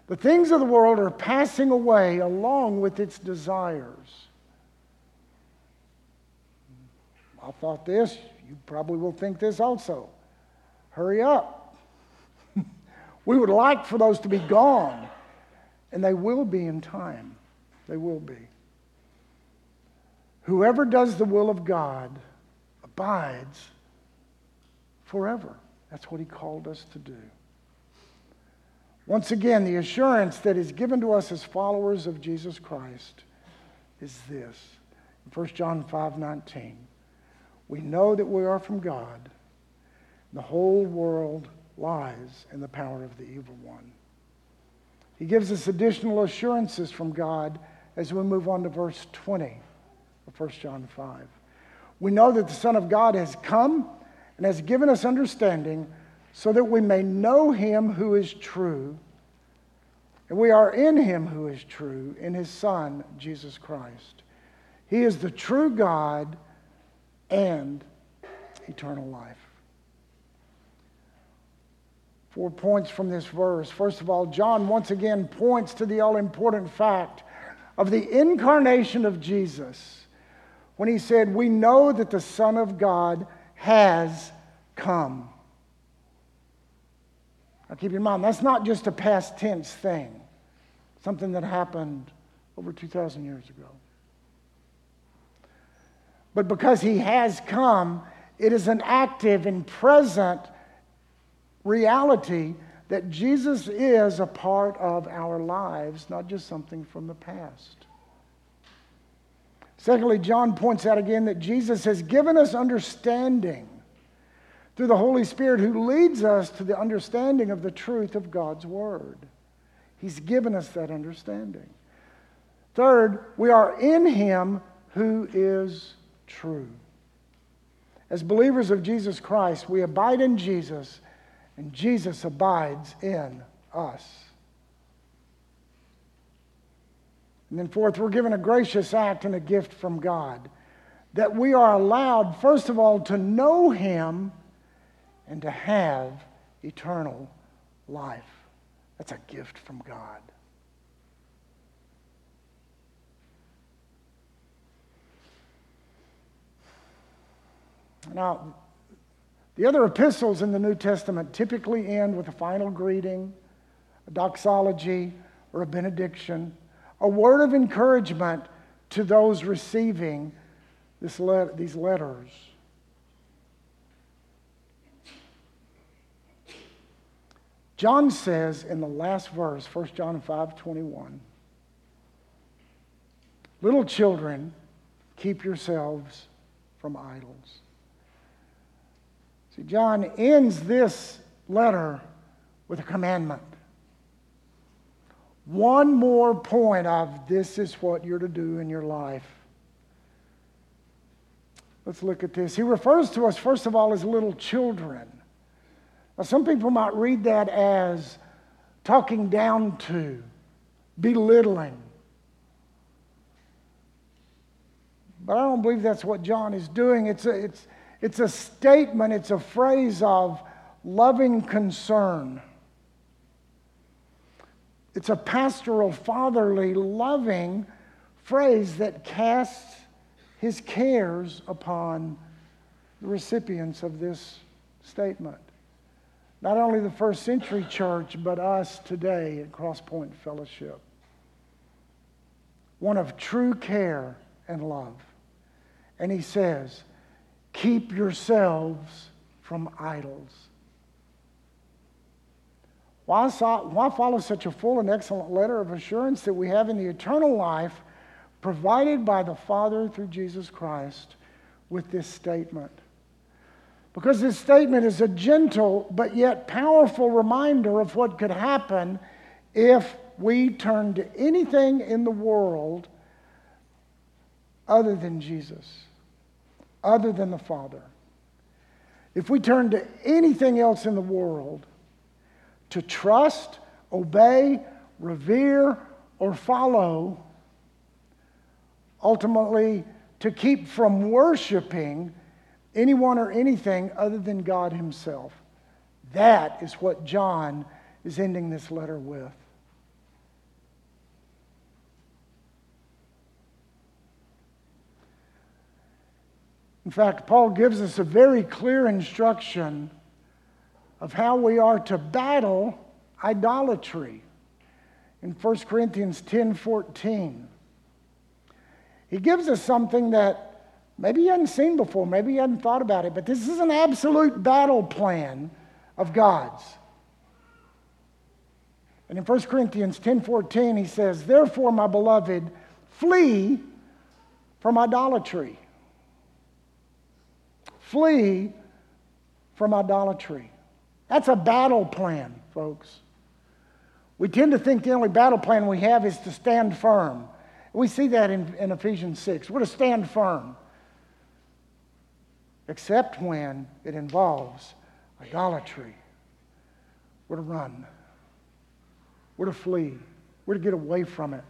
the 0.08 0.16
things 0.16 0.52
of 0.52 0.60
the 0.60 0.66
world 0.66 1.00
are 1.00 1.10
passing 1.10 1.72
away 1.72 2.20
along 2.20 2.82
with 2.82 3.00
its 3.00 3.18
desires. 3.18 4.28
I 7.42 7.52
thought 7.52 7.86
this, 7.86 8.18
you 8.50 8.58
probably 8.66 8.98
will 8.98 9.12
think 9.12 9.40
this 9.40 9.60
also. 9.60 10.10
Hurry 10.90 11.22
up. 11.22 11.78
we 13.26 13.38
would 13.38 13.50
like 13.50 13.86
for 13.86 13.98
those 13.98 14.20
to 14.20 14.28
be 14.28 14.40
gone, 14.40 15.08
and 15.92 16.04
they 16.04 16.14
will 16.14 16.44
be 16.44 16.66
in 16.66 16.82
time. 16.82 17.36
They 17.88 17.98
will 17.98 18.20
be. 18.20 18.38
Whoever 20.44 20.86
does 20.86 21.18
the 21.18 21.26
will 21.26 21.50
of 21.50 21.66
God 21.66 22.12
abides 22.84 23.70
forever. 25.06 25.56
That's 25.96 26.12
what 26.12 26.20
he 26.20 26.26
called 26.26 26.68
us 26.68 26.86
to 26.92 27.00
do. 27.00 27.16
Once 29.08 29.32
again, 29.32 29.64
the 29.64 29.78
assurance 29.78 30.40
that 30.40 30.58
is 30.58 30.74
given 30.74 31.00
to 31.00 31.14
us 31.14 31.32
as 31.32 31.42
followers 31.42 32.06
of 32.06 32.20
Jesus 32.20 32.60
Christ 32.60 33.24
is 34.02 34.20
this. 34.30 34.58
In 35.26 35.32
1 35.34 35.48
John 35.54 35.86
5 35.86 36.18
19, 36.18 36.78
we 37.70 37.80
know 37.80 38.14
that 38.14 38.26
we 38.26 38.44
are 38.44 38.60
from 38.60 38.82
God 38.82 39.30
the 40.34 40.42
whole 40.42 40.84
world 40.84 41.48
lies 41.78 42.46
in 42.52 42.60
the 42.60 42.68
power 42.68 43.06
of 43.06 43.18
the 43.18 43.24
evil 43.24 43.56
one. 43.64 43.94
He 45.18 45.24
gives 45.24 45.50
us 45.50 45.70
additional 45.70 46.24
assurances 46.24 46.92
from 46.92 47.14
God 47.14 47.58
as 47.96 48.12
we 48.12 48.22
move 48.22 48.50
on 48.50 48.64
to 48.64 48.70
verse 48.70 49.08
20 49.14 49.62
of 50.28 50.38
1 50.38 50.50
John 50.62 50.90
5. 50.94 51.26
We 52.02 52.12
know 52.12 52.34
that 52.34 52.50
the 52.50 52.54
Son 52.54 52.76
of 52.76 52.90
God 52.90 53.16
has 53.16 53.38
come 53.42 53.88
and 54.38 54.46
has 54.46 54.62
given 54.62 54.90
us 54.90 55.06
understanding 55.06 55.88
so 56.34 56.52
that 56.52 56.64
we 56.64 56.82
may 56.82 57.02
know 57.02 57.52
him 57.52 57.94
who 57.94 58.16
is 58.16 58.34
true. 58.34 58.98
And 60.30 60.38
we 60.38 60.52
are 60.52 60.74
in 60.74 60.98
him 60.98 61.28
who 61.28 61.48
is 61.48 61.64
true, 61.64 62.16
in 62.20 62.34
his 62.34 62.50
Son, 62.50 63.04
Jesus 63.18 63.58
Christ. 63.58 64.24
He 64.88 65.04
is 65.04 65.18
the 65.18 65.32
true 65.32 65.70
God 65.70 66.36
and 67.30 67.84
eternal 68.68 69.08
life. 69.08 69.38
Four 72.32 72.52
points 72.52 72.90
from 72.90 73.10
this 73.10 73.26
verse. 73.26 73.70
First 73.70 74.02
of 74.02 74.10
all, 74.10 74.26
John 74.26 74.68
once 74.68 74.92
again 74.92 75.28
points 75.28 75.74
to 75.76 75.86
the 75.86 76.02
all 76.02 76.18
important 76.18 76.70
fact 76.70 77.24
of 77.78 77.92
the 77.92 78.10
incarnation 78.10 79.06
of 79.06 79.22
Jesus 79.22 80.06
when 80.76 80.90
he 80.90 80.98
said, 80.98 81.34
We 81.34 81.48
know 81.48 81.94
that 81.94 82.10
the 82.10 82.20
Son 82.20 82.58
of 82.58 82.78
God 82.78 83.26
has 83.56 84.32
come. 84.76 85.30
Now 87.70 87.76
keep 87.76 87.94
in 87.94 88.04
mind, 88.04 88.24
that's 88.24 88.42
not 88.42 88.66
just 88.66 88.88
a 88.88 88.92
past 88.92 89.38
tense 89.38 89.72
thing, 89.72 90.22
something 91.04 91.32
that 91.32 91.44
happened 91.44 92.12
over 92.58 92.72
2,000 92.72 93.26
years 93.26 93.50
ago. 93.50 93.68
But 96.34 96.48
because 96.48 96.82
he 96.82 97.00
has 97.00 97.42
come, 97.48 98.04
it 98.38 98.54
is 98.54 98.68
an 98.68 98.82
active 98.84 99.46
and 99.46 99.66
present 99.66 100.42
reality 101.64 102.54
that 102.90 103.10
Jesus 103.10 103.68
is 103.68 104.20
a 104.20 104.28
part 104.28 104.78
of 104.78 105.08
our 105.08 105.40
lives, 105.40 106.10
not 106.10 106.28
just 106.28 106.48
something 106.48 106.84
from 106.84 107.08
the 107.08 107.16
past. 107.16 107.88
Secondly, 109.86 110.18
John 110.18 110.56
points 110.56 110.88
out 110.88 110.98
again 110.98 111.26
that 111.26 111.38
Jesus 111.38 111.84
has 111.84 112.02
given 112.02 112.38
us 112.38 112.56
understanding 112.56 113.70
through 114.76 114.88
the 114.88 114.98
Holy 114.98 115.24
Spirit 115.24 115.60
who 115.60 115.86
leads 115.86 116.24
us 116.24 116.50
to 116.50 116.64
the 116.64 116.76
understanding 116.76 117.52
of 117.52 117.62
the 117.62 117.70
truth 117.70 118.16
of 118.16 118.32
God's 118.32 118.66
Word. 118.66 119.20
He's 120.00 120.20
given 120.20 120.56
us 120.56 120.70
that 120.70 120.90
understanding. 120.90 121.70
Third, 122.74 123.26
we 123.38 123.52
are 123.52 123.80
in 123.80 124.08
Him 124.08 124.60
who 124.96 125.30
is 125.32 125.94
true. 126.26 126.68
As 128.10 128.24
believers 128.24 128.72
of 128.72 128.82
Jesus 128.82 129.20
Christ, 129.20 129.70
we 129.70 129.84
abide 129.84 130.20
in 130.20 130.36
Jesus 130.36 131.00
and 131.58 131.72
Jesus 131.72 132.26
abides 132.26 132.96
in 133.04 133.44
us. 133.72 134.25
And 137.50 137.60
then, 137.60 137.68
fourth, 137.68 137.98
we're 137.98 138.10
given 138.10 138.34
a 138.34 138.38
gracious 138.38 138.94
act 138.94 139.26
and 139.26 139.36
a 139.36 139.40
gift 139.40 139.74
from 139.74 140.00
God 140.00 140.50
that 141.14 141.36
we 141.36 141.54
are 141.54 141.74
allowed, 141.74 142.36
first 142.42 142.68
of 142.70 142.78
all, 142.78 143.00
to 143.02 143.18
know 143.18 143.70
Him 143.70 144.32
and 145.28 145.42
to 145.44 145.50
have 145.50 146.12
eternal 146.64 147.30
life. 147.88 148.24
That's 148.98 149.12
a 149.12 149.20
gift 149.28 149.58
from 149.60 149.82
God. 149.86 150.22
Now, 158.14 158.54
The 159.56 159.66
other 159.66 159.86
epistles 159.86 160.42
in 160.42 160.52
the 160.52 160.60
New 160.60 160.76
Testament 160.76 161.32
typically 161.32 161.88
end 161.88 162.16
with 162.16 162.28
a 162.28 162.32
final 162.32 162.70
greeting, 162.70 163.34
a 164.08 164.12
doxology, 164.12 165.14
or 165.54 165.62
a 165.62 165.66
benediction, 165.66 166.56
a 167.00 167.08
word 167.08 167.42
of 167.42 167.54
encouragement 167.54 168.46
to 168.92 169.04
those 169.04 169.44
receiving 169.44 170.32
this 171.02 171.18
these 171.56 171.76
letters. 171.76 172.30
John 177.78 178.10
says 178.10 178.64
in 178.64 178.80
the 178.80 178.88
last 178.88 179.30
verse, 179.30 179.66
1 179.66 179.90
John 179.96 180.22
5 180.22 180.56
21, 180.56 181.20
Little 183.62 183.84
children, 183.84 184.54
keep 185.18 185.44
yourselves 185.44 186.28
from 186.80 186.96
idols. 186.96 187.62
See, 189.56 189.64
John 189.64 190.12
ends 190.18 190.62
this 190.62 191.20
letter 191.50 192.02
with 192.68 192.80
a 192.80 192.84
commandment. 192.84 193.42
One 195.46 195.94
more 195.94 196.34
point 196.34 196.88
of 196.88 197.28
this 197.28 197.60
is 197.60 197.76
what 197.76 198.04
you're 198.04 198.20
to 198.20 198.28
do 198.28 198.60
in 198.60 198.70
your 198.70 198.82
life. 198.82 199.26
Let's 201.86 202.02
look 202.02 202.24
at 202.24 202.34
this. 202.34 202.56
He 202.56 202.64
refers 202.64 203.12
to 203.12 203.28
us, 203.28 203.38
first 203.38 203.68
of 203.68 203.76
all, 203.76 203.94
as 203.94 204.04
little 204.04 204.34
children. 204.34 205.08
Now, 206.18 206.24
some 206.24 206.46
people 206.46 206.72
might 206.72 206.96
read 206.96 207.24
that 207.26 207.48
as 207.50 208.18
talking 208.84 209.30
down 209.30 209.78
to, 209.78 210.24
belittling. 211.00 211.78
But 215.26 215.38
I 215.38 215.44
don't 215.44 215.62
believe 215.62 215.84
that's 215.84 216.06
what 216.06 216.24
John 216.24 216.54
is 216.54 216.68
doing. 216.68 217.08
It's 217.08 217.26
a, 217.26 217.32
it's, 217.32 217.68
it's 218.02 218.20
a 218.20 218.30
statement, 218.30 219.14
it's 219.14 219.32
a 219.32 219.40
phrase 219.40 220.02
of 220.02 220.42
loving 220.84 221.42
concern. 221.42 222.42
It's 224.96 225.10
a 225.10 225.16
pastoral, 225.16 225.92
fatherly, 225.92 226.74
loving 226.74 227.66
phrase 228.24 228.78
that 228.78 229.04
casts 229.04 229.76
his 230.40 230.62
cares 230.62 231.42
upon 231.48 232.18
the 233.02 233.08
recipients 233.10 233.84
of 233.84 234.00
this 234.00 234.40
statement. 234.84 235.38
Not 236.42 236.58
only 236.58 236.80
the 236.80 236.90
first 236.90 237.24
century 237.24 237.66
church, 237.70 238.16
but 238.24 238.40
us 238.40 238.80
today 238.80 239.40
at 239.40 239.52
Crosspoint 239.52 240.14
Fellowship. 240.14 240.80
One 242.80 242.98
of 242.98 243.18
true 243.18 243.54
care 243.56 244.16
and 244.48 244.68
love. 244.68 244.96
And 246.00 246.12
he 246.12 246.22
says, 246.22 246.84
Keep 247.54 247.92
yourselves 247.92 249.10
from 249.42 249.70
idols. 249.80 250.32
Why, 253.06 253.30
follow 253.30 254.20
such 254.20 254.46
a 254.46 254.52
full 254.52 254.80
and 254.80 254.90
excellent 254.90 255.32
letter 255.32 255.62
of 255.62 255.72
assurance 255.72 256.22
that 256.24 256.34
we 256.34 256.50
have 256.50 256.70
in 256.70 256.78
the 256.78 256.88
eternal 256.88 257.36
life 257.36 257.74
provided 258.42 259.06
by 259.06 259.24
the 259.24 259.36
Father 259.36 259.88
through 259.88 260.08
Jesus 260.08 260.50
Christ 260.50 261.16
with 261.70 261.92
this 261.92 262.08
statement? 262.08 262.72
Because 263.94 264.20
this 264.20 264.38
statement 264.38 264.86
is 264.86 265.02
a 265.02 265.08
gentle 265.08 265.88
but 265.92 266.16
yet 266.16 266.48
powerful 266.48 267.12
reminder 267.12 267.80
of 267.80 267.96
what 267.96 268.18
could 268.18 268.32
happen 268.32 269.00
if 269.54 269.96
we 270.18 270.50
turn 270.50 270.94
to 270.96 271.16
anything 271.16 271.82
in 271.82 272.04
the 272.04 272.12
world 272.12 272.88
other 274.68 274.96
than 274.96 275.22
Jesus, 275.22 275.84
other 276.84 277.14
than 277.14 277.30
the 277.30 277.38
Father. 277.38 277.82
If 279.14 279.30
we 279.30 279.40
turn 279.40 279.70
to 279.72 279.86
anything 280.04 280.60
else 280.60 280.86
in 280.86 280.96
the 280.96 281.02
world 281.02 281.66
to 282.76 282.82
trust, 282.82 283.60
obey, 283.94 284.60
revere, 285.00 285.78
or 286.20 286.34
follow, 286.34 287.24
ultimately 289.02 289.86
to 290.20 290.30
keep 290.30 290.68
from 290.68 291.10
worshiping 291.10 292.14
anyone 292.76 293.18
or 293.18 293.32
anything 293.32 293.90
other 293.96 294.18
than 294.18 294.40
God 294.44 294.74
Himself. 294.74 295.32
That 296.12 296.62
is 296.62 296.74
what 296.74 297.06
John 297.06 297.64
is 298.04 298.20
ending 298.20 298.50
this 298.50 298.70
letter 298.70 299.00
with. 299.00 299.32
In 306.84 306.92
fact, 306.92 307.26
Paul 307.26 307.52
gives 307.52 307.80
us 307.80 308.00
a 308.00 308.04
very 308.04 308.44
clear 308.44 308.86
instruction 308.86 309.92
of 311.02 311.14
how 311.14 311.36
we 311.36 311.60
are 311.60 311.80
to 311.80 311.98
battle 311.98 312.78
idolatry 313.24 314.22
in 315.22 315.32
1 315.32 315.58
Corinthians 315.60 316.22
10 316.22 316.54
14. 316.54 317.48
He 319.10 319.18
gives 319.18 319.48
us 319.48 319.62
something 319.62 320.12
that 320.12 320.72
maybe 320.98 321.22
you 321.22 321.30
hadn't 321.30 321.48
seen 321.48 321.78
before, 321.78 322.06
maybe 322.06 322.34
you 322.34 322.42
hadn't 322.42 322.62
thought 322.62 322.82
about 322.82 323.06
it, 323.06 323.14
but 323.14 323.26
this 323.26 323.48
is 323.48 323.60
an 323.60 323.72
absolute 323.72 324.42
battle 324.42 324.84
plan 324.84 325.50
of 325.98 326.14
God's. 326.14 326.64
And 329.10 329.18
in 329.18 329.26
1 329.26 329.42
Corinthians 329.42 330.00
10 330.00 330.22
14, 330.22 330.78
he 330.78 330.86
says, 330.86 331.26
Therefore, 331.26 331.72
my 331.72 331.88
beloved, 331.88 332.50
flee 332.90 333.60
from 334.60 334.78
idolatry. 334.78 335.60
Flee 337.80 338.52
from 339.56 339.74
idolatry. 339.74 340.52
That's 341.08 341.28
a 341.28 341.36
battle 341.36 341.86
plan, 341.86 342.42
folks. 342.54 343.00
We 344.18 344.30
tend 344.30 344.52
to 344.54 344.60
think 344.60 344.84
the 344.84 344.92
only 344.92 345.10
battle 345.10 345.38
plan 345.38 345.68
we 345.68 345.80
have 345.82 346.06
is 346.06 346.18
to 346.20 346.32
stand 346.32 346.78
firm. 346.78 347.28
We 347.74 347.88
see 347.88 348.08
that 348.08 348.30
in, 348.30 348.56
in 348.58 348.72
Ephesians 348.72 349.20
6. 349.20 349.50
We're 349.50 349.60
to 349.60 349.66
stand 349.66 350.10
firm, 350.10 350.56
except 352.68 353.22
when 353.22 353.68
it 353.84 353.94
involves 353.94 354.74
idolatry. 355.22 355.94
We're 357.28 357.38
to 357.38 357.42
run, 357.42 357.86
we're 359.36 359.48
to 359.48 359.54
flee, 359.54 359.98
we're 360.46 360.54
to 360.54 360.60
get 360.60 360.74
away 360.74 361.04
from 361.04 361.34
it. 361.34 361.44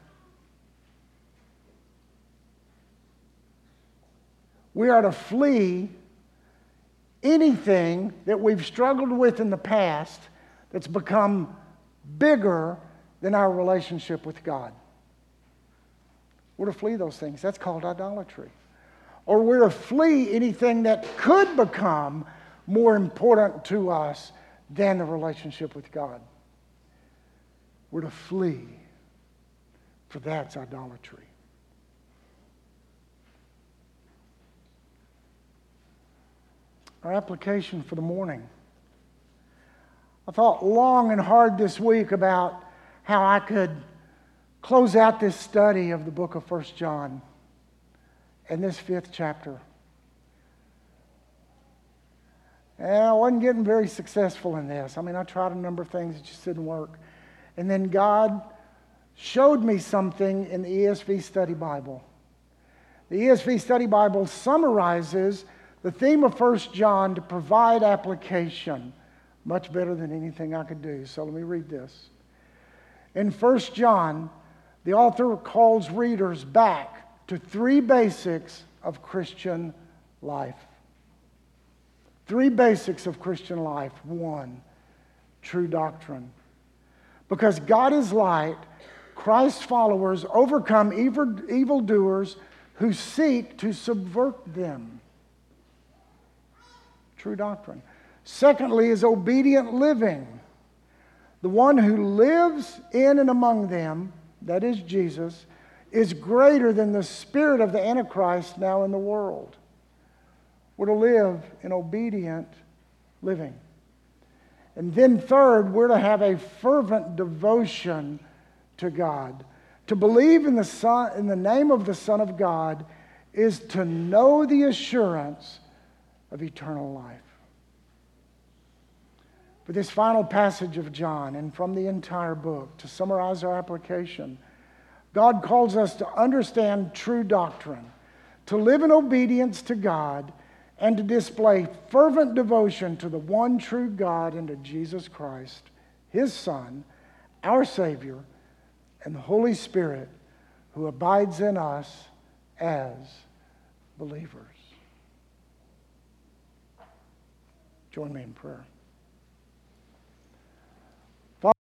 We 4.74 4.90
are 4.90 5.02
to 5.02 5.12
flee 5.12 5.90
anything 7.26 8.14
that 8.26 8.40
we've 8.40 8.66
struggled 8.66 9.12
with 9.12 9.40
in 9.40 9.50
the 9.50 9.58
past 9.58 10.22
that's 10.72 10.88
become 10.88 11.56
bigger 12.18 12.78
than 13.22 13.34
our 13.34 13.52
relationship 13.52 14.26
with 14.26 14.44
God. 14.44 14.72
We're 16.58 16.68
to 16.68 16.74
flee 16.74 16.96
those 16.96 17.18
things. 17.18 17.42
That's 17.42 17.58
called 17.58 17.84
idolatry. 17.84 18.50
Or 19.26 19.40
we're 19.42 19.62
to 19.62 19.70
flee 19.70 20.32
anything 20.34 20.84
that 20.84 21.06
could 21.18 21.58
become 21.58 22.26
more 22.68 22.96
important 22.96 23.66
to 23.66 23.90
us 23.90 24.32
than 24.70 25.00
the 25.00 25.06
relationship 25.06 25.76
with 25.76 25.92
God. 25.92 26.22
We're 27.92 28.02
to 28.02 28.10
flee, 28.10 28.68
for 30.10 30.20
that's 30.20 30.58
idolatry. 30.58 31.26
Our 37.06 37.14
application 37.14 37.84
for 37.84 37.94
the 37.94 38.02
morning. 38.02 38.42
I 40.28 40.32
thought 40.32 40.66
long 40.66 41.12
and 41.12 41.22
hard 41.22 41.56
this 41.56 41.80
week 41.80 42.12
about 42.12 42.64
how 43.04 43.24
I 43.24 43.40
could 43.40 43.70
close 44.64 44.96
out 44.96 45.20
this 45.20 45.36
study 45.36 45.92
of 45.92 46.06
the 46.06 46.12
book 46.12 46.34
of 46.34 46.44
First 46.46 46.76
John 46.76 47.22
and 48.50 48.64
this 48.64 48.80
fifth 48.80 49.10
chapter. 49.12 49.62
And 52.80 53.04
I 53.04 53.14
wasn't 53.14 53.42
getting 53.42 53.64
very 53.64 53.88
successful 53.88 54.58
in 54.58 54.68
this. 54.68 54.98
I 54.98 55.02
mean, 55.02 55.16
I 55.16 55.24
tried 55.24 55.52
a 55.52 55.56
number 55.56 55.84
of 55.84 55.90
things, 55.90 56.16
it 56.16 56.24
just 56.24 56.44
didn't 56.44 56.66
work. 56.66 56.98
And 57.56 57.70
then 57.70 57.90
God 57.90 58.42
showed 59.14 59.64
me 59.64 59.78
something 59.78 60.48
in 60.48 60.64
the 60.64 60.70
ESV 60.70 61.22
Study 61.22 61.54
Bible. 61.54 62.04
The 63.10 63.18
ESV 63.18 63.62
Study 63.62 63.86
Bible 63.86 64.26
summarizes 64.26 65.46
the 65.86 65.92
theme 65.92 66.24
of 66.24 66.36
First 66.36 66.74
John 66.74 67.14
to 67.14 67.22
provide 67.22 67.84
application 67.84 68.92
much 69.46 69.72
better 69.72 69.94
than 69.94 70.12
anything 70.12 70.56
I 70.56 70.64
could 70.64 70.82
do. 70.82 71.06
So 71.06 71.24
let 71.24 71.32
me 71.32 71.44
read 71.44 71.70
this. 71.70 72.10
In 73.14 73.30
First 73.30 73.76
John, 73.76 74.32
the 74.84 74.96
author 74.96 75.38
calls 75.38 75.92
readers 75.92 76.44
back 76.44 77.28
to 77.28 77.38
three 77.38 77.82
basics 77.82 78.64
of 78.82 79.04
Christian 79.04 79.76
life. 80.24 80.58
Three 82.26 82.50
basics 82.50 83.06
of 83.06 83.20
Christian 83.20 83.60
life. 83.60 83.94
One, 84.06 84.64
true 85.44 85.68
doctrine. 85.68 86.32
Because 87.30 87.60
God 87.60 87.94
is 87.94 88.12
light, 88.12 88.58
Christ's 89.14 89.62
followers 89.62 90.26
overcome 90.34 91.00
evil, 91.00 91.48
evildoers 91.48 92.38
who 92.74 92.92
seek 92.92 93.60
to 93.60 93.72
subvert 93.72 94.52
them 94.56 94.95
true 97.26 97.36
doctrine. 97.36 97.82
Secondly, 98.24 98.90
is 98.90 99.04
obedient 99.04 99.74
living. 99.74 100.28
The 101.42 101.50
one 101.50 101.76
who 101.76 102.06
lives 102.06 102.80
in 102.92 103.18
and 103.18 103.32
among 103.32 103.68
them, 103.68 104.14
that 104.44 104.64
is 104.64 104.78
Jesus, 104.82 105.48
is 105.92 106.14
greater 106.14 106.72
than 106.72 106.92
the 106.92 107.02
spirit 107.02 107.62
of 107.62 107.72
the 107.72 107.84
Antichrist 107.84 108.60
now 108.60 108.84
in 108.84 108.92
the 108.92 109.00
world. 109.00 109.56
We're 110.78 110.86
to 110.86 110.94
live 110.94 111.42
in 111.64 111.72
obedient 111.72 112.48
living. 113.24 113.56
And 114.76 114.94
then, 114.94 115.18
third, 115.18 115.74
we're 115.74 115.88
to 115.88 115.98
have 115.98 116.22
a 116.22 116.38
fervent 116.38 117.16
devotion 117.16 118.20
to 118.78 118.92
God. 118.92 119.44
To 119.88 119.96
believe 119.96 120.46
in 120.46 120.54
the, 120.54 120.64
Son, 120.64 121.18
in 121.18 121.26
the 121.26 121.36
name 121.36 121.72
of 121.72 121.88
the 121.88 121.96
Son 121.96 122.22
of 122.22 122.38
God 122.38 122.86
is 123.34 123.62
to 123.70 123.84
know 123.84 124.46
the 124.46 124.66
assurance 124.66 125.62
of 126.32 126.44
eternal 126.44 126.94
life. 126.94 127.22
For 129.66 129.74
this 129.74 129.90
final 129.90 130.24
passage 130.24 130.78
of 130.78 130.92
John 130.92 131.36
and 131.36 131.54
from 131.54 131.74
the 131.74 131.88
entire 131.88 132.36
book, 132.36 132.78
to 132.78 132.88
summarize 132.88 133.44
our 133.44 133.58
application, 133.58 134.38
God 135.14 135.42
calls 135.44 135.76
us 135.76 135.96
to 135.96 136.08
understand 136.10 136.94
true 136.94 137.24
doctrine, 137.24 137.92
to 138.46 138.58
live 138.58 138.84
in 138.84 138.92
obedience 138.92 139.62
to 139.64 139.76
God, 139.76 140.32
and 140.78 140.98
to 140.98 141.04
display 141.04 141.68
fervent 141.90 142.36
devotion 142.36 142.98
to 142.98 143.10
the 143.10 143.18
one 143.18 143.58
true 143.58 143.90
God 143.90 144.34
and 144.34 144.50
to 144.50 144.56
Jesus 144.58 145.08
Christ, 145.08 145.64
his 146.12 146.34
Son, 146.34 146.84
our 147.44 147.66
Savior, 147.66 148.20
and 149.04 149.16
the 149.16 149.20
Holy 149.20 149.54
Spirit 149.54 150.10
who 150.74 150.88
abides 150.88 151.40
in 151.40 151.58
us 151.58 152.06
as 152.60 152.96
believers. 153.98 154.55
Join 157.96 158.12
me 158.12 158.24
in 158.24 158.34
prayer. 158.34 158.66